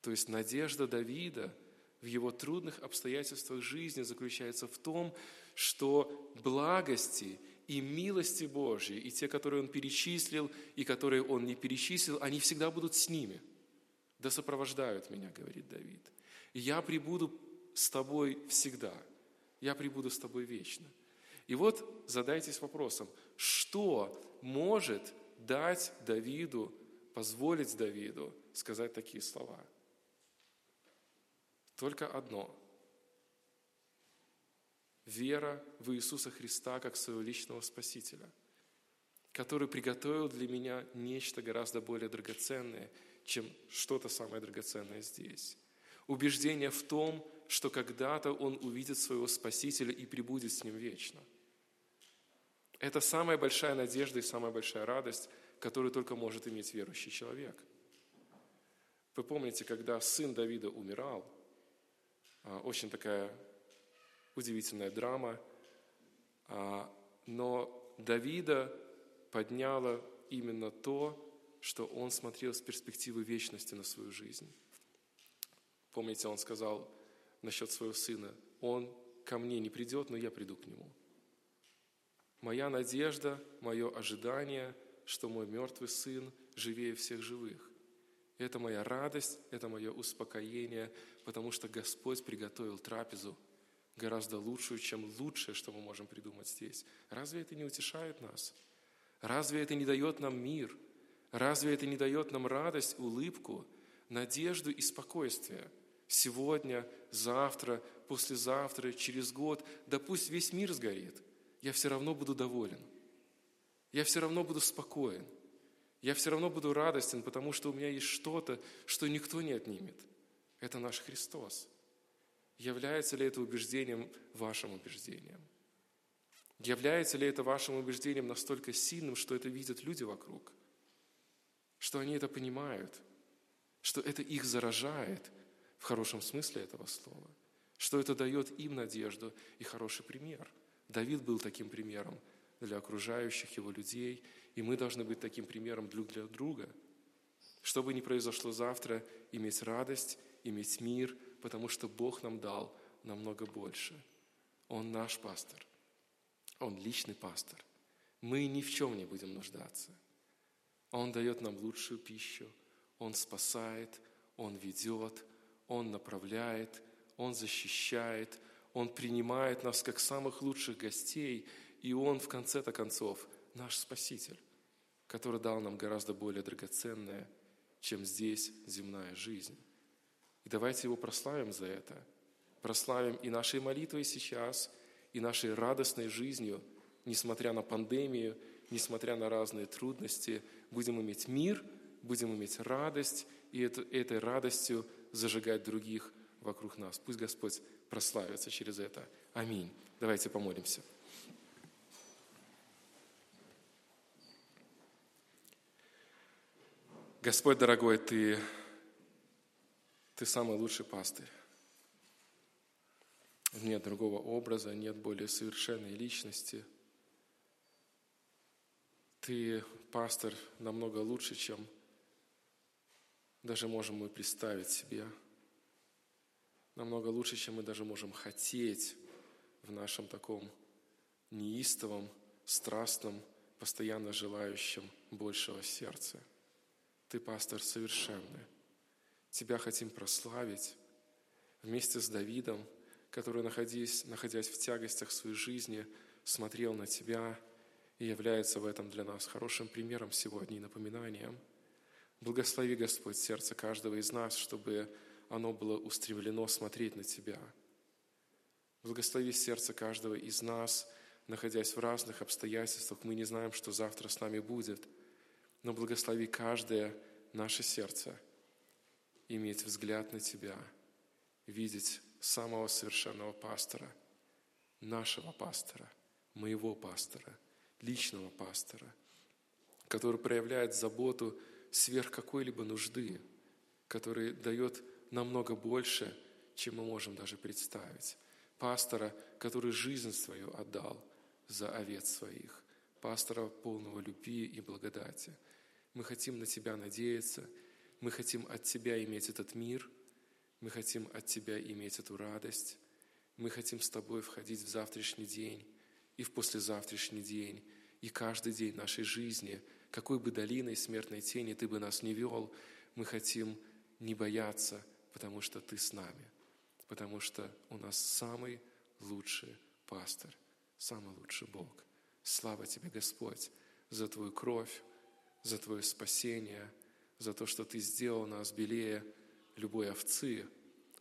То 0.00 0.10
есть 0.10 0.28
надежда 0.28 0.88
Давида– 0.88 1.54
в 2.02 2.06
его 2.06 2.32
трудных 2.32 2.80
обстоятельствах 2.80 3.62
жизни 3.62 4.02
заключается 4.02 4.66
в 4.66 4.76
том, 4.76 5.14
что 5.54 6.32
благости 6.42 7.38
и 7.68 7.80
милости 7.80 8.44
Божьи, 8.44 8.96
и 8.96 9.12
те, 9.12 9.28
которые 9.28 9.62
он 9.62 9.68
перечислил, 9.68 10.50
и 10.74 10.82
которые 10.82 11.22
он 11.22 11.46
не 11.46 11.54
перечислил, 11.54 12.18
они 12.20 12.40
всегда 12.40 12.72
будут 12.72 12.96
с 12.96 13.08
ними. 13.08 13.40
Да 14.18 14.30
сопровождают 14.30 15.10
меня, 15.10 15.30
говорит 15.30 15.68
Давид. 15.68 16.02
Я 16.54 16.82
прибуду 16.82 17.32
с 17.72 17.88
тобой 17.88 18.36
всегда. 18.48 18.92
Я 19.60 19.76
прибуду 19.76 20.10
с 20.10 20.18
тобой 20.18 20.42
вечно. 20.44 20.88
И 21.46 21.54
вот 21.54 22.04
задайтесь 22.08 22.60
вопросом, 22.60 23.08
что 23.36 23.61
может 24.42 25.12
дать 25.38 25.92
Давиду, 26.06 26.72
позволить 27.14 27.76
Давиду 27.76 28.34
сказать 28.52 28.92
такие 28.92 29.22
слова– 29.22 29.64
только 31.82 32.06
одно. 32.06 32.48
Вера 35.04 35.60
в 35.80 35.92
Иисуса 35.92 36.30
Христа 36.30 36.78
как 36.78 36.94
своего 36.94 37.20
личного 37.20 37.60
Спасителя, 37.60 38.30
который 39.32 39.66
приготовил 39.66 40.28
для 40.28 40.46
меня 40.46 40.86
нечто 40.94 41.42
гораздо 41.42 41.80
более 41.80 42.08
драгоценное, 42.08 42.88
чем 43.24 43.50
что-то 43.68 44.08
самое 44.08 44.40
драгоценное 44.40 45.02
здесь. 45.02 45.58
Убеждение 46.06 46.70
в 46.70 46.84
том, 46.84 47.28
что 47.48 47.68
когда-то 47.68 48.32
он 48.32 48.58
увидит 48.62 48.98
своего 48.98 49.26
Спасителя 49.26 49.92
и 49.92 50.06
прибудет 50.06 50.52
с 50.52 50.62
ним 50.62 50.76
вечно. 50.76 51.20
Это 52.82 53.00
самая 53.00 53.38
большая 53.38 53.74
надежда 53.74 54.18
и 54.18 54.22
самая 54.22 54.52
большая 54.52 54.84
радость, 54.84 55.30
которую 55.58 55.90
только 55.90 56.14
может 56.14 56.46
иметь 56.46 56.74
верующий 56.74 57.10
человек. 57.10 57.56
Вы 59.16 59.24
помните, 59.24 59.64
когда 59.64 59.98
сын 60.00 60.34
Давида 60.34 60.68
умирал– 60.68 61.24
а, 62.44 62.60
очень 62.60 62.90
такая 62.90 63.32
удивительная 64.34 64.90
драма. 64.90 65.40
А, 66.48 66.92
но 67.26 67.94
Давида 67.98 68.74
подняло 69.30 70.04
именно 70.30 70.70
то, 70.70 71.18
что 71.60 71.86
он 71.86 72.10
смотрел 72.10 72.52
с 72.52 72.60
перспективы 72.60 73.22
вечности 73.22 73.74
на 73.74 73.84
свою 73.84 74.10
жизнь. 74.10 74.52
Помните, 75.92 76.26
он 76.26 76.38
сказал 76.38 76.90
насчет 77.42 77.70
своего 77.70 77.94
сына, 77.94 78.34
он 78.60 78.92
ко 79.24 79.38
мне 79.38 79.60
не 79.60 79.70
придет, 79.70 80.10
но 80.10 80.16
я 80.16 80.30
приду 80.30 80.56
к 80.56 80.66
нему. 80.66 80.90
Моя 82.42 82.68
надежда, 82.68 83.42
мое 83.60 83.88
ожидание, 83.88 84.74
что 85.04 85.28
мой 85.28 85.46
мертвый 85.46 85.88
сын 85.88 86.32
живее 86.56 86.94
всех 86.96 87.22
живых. 87.22 87.70
Это 88.36 88.58
моя 88.58 88.82
радость, 88.82 89.38
это 89.52 89.68
мое 89.68 89.92
успокоение, 89.92 90.92
потому 91.24 91.52
что 91.52 91.68
Господь 91.68 92.24
приготовил 92.24 92.78
трапезу 92.78 93.38
гораздо 93.96 94.38
лучшую, 94.38 94.80
чем 94.80 95.04
лучшее, 95.20 95.54
что 95.54 95.70
мы 95.70 95.80
можем 95.80 96.08
придумать 96.08 96.48
здесь. 96.48 96.84
Разве 97.10 97.42
это 97.42 97.54
не 97.54 97.64
утешает 97.64 98.20
нас? 98.20 98.52
Разве 99.20 99.62
это 99.62 99.76
не 99.76 99.84
дает 99.84 100.18
нам 100.18 100.36
мир? 100.36 100.76
Разве 101.30 101.74
это 101.74 101.86
не 101.86 101.96
дает 101.96 102.32
нам 102.32 102.48
радость, 102.48 102.98
улыбку, 102.98 103.64
надежду 104.08 104.72
и 104.72 104.80
спокойствие? 104.80 105.70
Сегодня, 106.08 106.88
завтра, 107.12 107.80
послезавтра, 108.08 108.92
через 108.92 109.32
год, 109.32 109.64
да 109.86 110.00
пусть 110.00 110.28
весь 110.28 110.52
мир 110.52 110.72
сгорит, 110.72 111.22
я 111.62 111.72
все 111.72 111.88
равно 111.88 112.14
буду 112.14 112.34
доволен. 112.34 112.80
Я 113.92 114.04
все 114.04 114.20
равно 114.20 114.44
буду 114.44 114.60
спокоен. 114.60 115.24
Я 116.02 116.14
все 116.14 116.30
равно 116.30 116.50
буду 116.50 116.72
радостен, 116.72 117.22
потому 117.22 117.52
что 117.52 117.70
у 117.70 117.72
меня 117.72 117.88
есть 117.88 118.06
что-то, 118.06 118.60
что 118.86 119.06
никто 119.06 119.40
не 119.40 119.52
отнимет. 119.52 119.96
Это 120.58 120.80
наш 120.80 121.00
Христос. 121.00 121.68
Является 122.58 123.16
ли 123.16 123.26
это 123.26 123.40
убеждением 123.40 124.10
вашим 124.34 124.72
убеждением? 124.72 125.40
Является 126.58 127.16
ли 127.18 127.26
это 127.26 127.42
вашим 127.42 127.76
убеждением 127.76 128.26
настолько 128.26 128.72
сильным, 128.72 129.14
что 129.14 129.34
это 129.34 129.48
видят 129.48 129.84
люди 129.84 130.02
вокруг? 130.02 130.52
Что 131.78 132.00
они 132.00 132.14
это 132.14 132.28
понимают? 132.28 133.00
Что 133.80 134.00
это 134.00 134.22
их 134.22 134.44
заражает 134.44 135.30
в 135.78 135.84
хорошем 135.84 136.22
смысле 136.22 136.62
этого 136.62 136.86
слова? 136.86 137.30
Что 137.76 137.98
это 138.00 138.14
дает 138.14 138.56
им 138.58 138.76
надежду 138.76 139.32
и 139.58 139.64
хороший 139.64 140.04
пример? 140.04 140.48
Давид 140.92 141.22
был 141.22 141.38
таким 141.38 141.68
примером 141.68 142.18
для 142.60 142.76
окружающих 142.76 143.56
его 143.56 143.70
людей, 143.70 144.22
и 144.54 144.62
мы 144.62 144.76
должны 144.76 145.04
быть 145.04 145.20
таким 145.20 145.46
примером 145.46 145.88
друг 145.88 146.08
для 146.08 146.24
друга. 146.24 146.68
Что 147.62 147.82
бы 147.82 147.94
ни 147.94 148.00
произошло 148.00 148.52
завтра, 148.52 149.04
иметь 149.32 149.62
радость, 149.62 150.18
иметь 150.44 150.80
мир, 150.80 151.16
потому 151.40 151.68
что 151.68 151.88
Бог 151.88 152.22
нам 152.22 152.38
дал 152.38 152.76
намного 153.04 153.46
больше. 153.46 154.00
Он 154.68 154.92
наш 154.92 155.18
пастор. 155.18 155.66
Он 156.58 156.76
личный 156.76 157.14
пастор. 157.14 157.58
Мы 158.20 158.46
ни 158.46 158.60
в 158.60 158.70
чем 158.70 158.96
не 158.96 159.04
будем 159.04 159.34
нуждаться. 159.34 159.90
Он 160.90 161.10
дает 161.10 161.40
нам 161.40 161.56
лучшую 161.58 161.98
пищу, 161.98 162.46
Он 162.98 163.14
спасает, 163.14 164.00
Он 164.36 164.56
ведет, 164.56 165.24
Он 165.66 165.90
направляет, 165.90 166.82
Он 167.16 167.34
защищает, 167.34 168.38
Он 168.72 168.88
принимает 168.88 169.64
нас 169.64 169.82
как 169.82 169.98
самых 169.98 170.42
лучших 170.42 170.78
гостей, 170.78 171.46
и 171.82 171.92
Он, 171.92 172.18
в 172.20 172.28
конце-то 172.28 172.72
концов, 172.72 173.26
наш 173.54 173.76
Спаситель, 173.76 174.38
который 175.06 175.40
дал 175.40 175.60
нам 175.60 175.76
гораздо 175.76 176.14
более 176.14 176.42
драгоценное, 176.42 177.28
чем 177.80 178.04
здесь 178.04 178.52
земная 178.66 179.14
жизнь. 179.14 179.58
И 180.44 180.48
давайте 180.48 180.88
Его 180.88 180.96
прославим 180.96 181.52
за 181.52 181.66
это. 181.66 182.02
Прославим 182.62 183.16
и 183.16 183.30
нашей 183.30 183.60
молитвой 183.60 184.04
сейчас– 184.04 184.70
и 185.12 185.20
нашей 185.20 185.54
радостной 185.54 186.08
жизнью, 186.08 186.62
несмотря 187.04 187.52
на 187.52 187.62
пандемию, 187.62 188.36
несмотря 188.70 189.16
на 189.16 189.28
разные 189.28 189.66
трудности, 189.66 190.42
будем 190.70 191.00
иметь 191.00 191.28
мир, 191.28 191.62
будем 192.02 192.34
иметь 192.34 192.58
радость, 192.60 193.26
и 193.52 193.60
это, 193.60 193.82
этой 193.82 194.18
радостью 194.18 194.86
зажигать 195.12 195.64
других 195.64 196.12
вокруг 196.42 196.78
нас. 196.78 196.98
Пусть 196.98 197.18
Господь 197.18 197.60
прославится 197.90 198.50
через 198.50 198.78
это. 198.78 199.08
Аминь. 199.34 199.70
Давайте 200.00 200.28
помолимся. 200.28 200.82
Господь, 207.22 207.58
дорогой, 207.58 207.98
Ты, 207.98 208.38
Ты 210.16 210.26
самый 210.26 210.56
лучший 210.58 210.84
пастырь. 210.84 211.28
Нет 213.52 213.82
другого 213.82 214.18
образа, 214.18 214.74
нет 214.74 214.96
более 214.96 215.28
совершенной 215.28 215.94
личности. 215.94 216.64
Ты, 219.20 219.62
пастор, 219.92 220.34
намного 220.58 220.98
лучше, 220.98 221.34
чем 221.34 221.64
даже 223.42 223.68
можем 223.68 223.96
мы 223.96 224.08
представить 224.08 224.70
себе. 224.70 225.06
Намного 226.74 227.08
лучше, 227.08 227.36
чем 227.36 227.56
мы 227.56 227.62
даже 227.62 227.84
можем 227.84 228.12
хотеть 228.12 228.96
в 229.62 229.72
нашем 229.72 230.08
таком 230.08 230.50
неистовом, 231.30 232.08
страстном, 232.44 233.20
постоянно 233.58 234.12
желающем 234.12 234.90
большего 235.10 235.62
сердца. 235.62 236.18
Ты, 237.08 237.20
пастор, 237.20 237.62
совершенный. 237.62 238.46
Тебя 239.30 239.58
хотим 239.58 239.90
прославить 239.90 240.76
вместе 241.62 242.00
с 242.00 242.08
Давидом– 242.08 242.64
который, 243.12 243.42
находясь, 243.42 244.06
находясь 244.06 244.48
в 244.48 244.58
тягостях 244.58 245.12
своей 245.12 245.36
жизни, 245.36 245.86
смотрел 246.24 246.72
на 246.72 246.86
Тебя 246.86 247.38
и 247.98 248.06
является 248.06 248.58
в 248.58 248.64
этом 248.64 248.90
для 248.90 249.04
нас 249.04 249.26
хорошим 249.26 249.68
примером 249.68 250.10
сегодня 250.12 250.56
и 250.56 250.60
напоминанием. 250.60 251.38
Благослови, 252.20 252.74
Господь, 252.74 253.16
сердце 253.16 253.54
каждого 253.54 253.96
из 253.96 254.12
нас, 254.12 254.34
чтобы 254.34 254.88
оно 255.32 255.54
было 255.54 255.78
устремлено 255.78 256.46
смотреть 256.46 256.94
на 256.94 257.04
Тебя. 257.04 257.40
Благослови 258.82 259.32
сердце 259.32 259.72
каждого 259.72 260.14
из 260.14 260.42
нас, 260.42 260.86
находясь 261.26 261.74
в 261.74 261.78
разных 261.78 262.20
обстоятельствах. 262.20 263.02
Мы 263.02 263.14
не 263.14 263.24
знаем, 263.24 263.50
что 263.52 263.72
завтра 263.72 264.08
с 264.08 264.20
нами 264.20 264.40
будет, 264.40 264.86
но 265.62 265.72
благослови 265.72 266.26
каждое 266.26 266.94
наше 267.32 267.62
сердце 267.62 268.14
иметь 269.28 269.64
взгляд 269.64 270.12
на 270.12 270.20
Тебя, 270.20 270.58
видеть 271.46 272.02
самого 272.20 272.66
совершенного 272.66 273.32
пастора, 273.32 273.90
нашего 274.82 275.32
пастора, 275.32 275.90
моего 276.34 276.74
пастора, 276.74 277.38
личного 277.80 278.28
пастора, 278.28 278.94
который 279.88 280.18
проявляет 280.18 280.74
заботу 280.74 281.40
сверх 281.70 282.10
какой-либо 282.10 282.64
нужды, 282.64 283.18
который 283.88 284.34
дает 284.34 284.82
намного 285.12 285.54
больше, 285.54 286.12
чем 286.56 286.78
мы 286.78 286.84
можем 286.84 287.14
даже 287.14 287.36
представить. 287.36 288.18
Пастора, 288.58 289.14
который 289.38 289.70
жизнь 289.70 290.12
свою 290.12 290.52
отдал 290.56 291.00
за 291.46 291.70
овец 291.70 292.08
своих, 292.10 292.64
пастора 293.00 293.46
полного 293.46 294.00
любви 294.00 294.44
и 294.46 294.60
благодати. 294.60 295.32
Мы 295.94 296.02
хотим 296.02 296.40
на 296.40 296.46
Тебя 296.46 296.76
надеяться, 296.76 297.48
мы 298.00 298.10
хотим 298.10 298.44
от 298.48 298.64
Тебя 298.64 299.00
иметь 299.04 299.28
этот 299.28 299.54
мир– 299.54 299.88
мы 300.62 300.70
хотим 300.70 301.10
от 301.12 301.26
Тебя 301.26 301.60
иметь 301.60 301.98
эту 301.98 302.16
радость. 302.16 302.78
Мы 303.36 303.50
хотим 303.50 303.80
с 303.80 303.90
Тобой 303.90 304.22
входить 304.22 304.62
в 304.62 304.68
завтрашний 304.68 305.26
день 305.26 305.66
и 306.16 306.22
в 306.22 306.30
послезавтрашний 306.30 307.20
день, 307.20 307.64
и 308.00 308.08
каждый 308.08 308.52
день 308.52 308.76
нашей 308.76 309.02
жизни, 309.02 309.60
какой 309.90 310.20
бы 310.20 310.30
долиной 310.30 310.76
смертной 310.76 311.20
тени 311.20 311.54
Ты 311.54 311.66
бы 311.66 311.80
нас 311.80 312.04
не 312.04 312.14
вел, 312.14 312.54
мы 312.94 313.04
хотим 313.04 313.58
не 313.98 314.14
бояться, 314.14 314.86
потому 315.12 315.40
что 315.40 315.60
Ты 315.60 315.78
с 315.78 315.92
нами, 315.92 316.30
потому 316.88 317.20
что 317.20 317.50
у 317.70 317.78
нас 317.78 317.96
самый 317.96 318.60
лучший 319.00 319.56
пастор, 319.86 320.36
самый 320.78 321.14
лучший 321.16 321.48
Бог. 321.48 321.84
Слава 322.22 322.66
Тебе, 322.66 322.90
Господь, 322.90 323.50
за 323.90 324.08
Твою 324.08 324.32
кровь, 324.32 324.82
за 325.42 325.58
Твое 325.58 325.82
спасение, 325.82 326.72
за 327.18 327.34
то, 327.34 327.46
что 327.46 327.64
Ты 327.64 327.78
сделал 327.78 328.26
нас 328.26 328.52
белее 328.52 329.04
любой 329.56 329.90
овцы, 329.90 330.48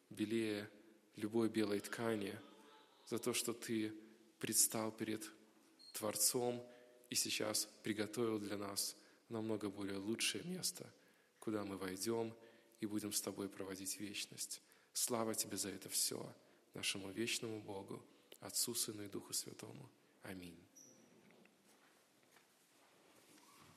белее 0.10 0.70
любой 1.16 1.50
белой 1.50 1.80
ткани, 1.80 2.38
за 3.08 3.18
то, 3.20 3.34
что 3.34 3.54
Ты 3.54 3.94
предстал 4.40 4.92
перед 4.92 5.30
Творцом 5.94 6.66
и 7.10 7.16
сейчас 7.16 7.68
приготовил 7.84 8.40
для 8.40 8.58
нас 8.58 8.96
намного 9.30 9.70
более 9.70 9.98
лучшее 9.98 10.44
место, 10.44 10.92
куда 11.40 11.64
мы 11.64 11.78
войдем 11.78 12.34
и 12.82 12.86
будем 12.86 13.14
с 13.14 13.22
Тобой 13.22 13.48
проводить 13.48 14.00
вечность. 14.00 14.62
Слава 14.94 15.34
Тебе 15.34 15.56
за 15.56 15.70
это 15.70 15.88
все, 15.88 16.36
нашему 16.74 17.10
вечному 17.12 17.62
Богу, 17.62 18.04
Отцу, 18.42 18.76
Сыну 18.76 19.04
и 19.04 19.08
Духу 19.08 19.34
Святому. 19.34 19.90
Аминь. 20.24 20.58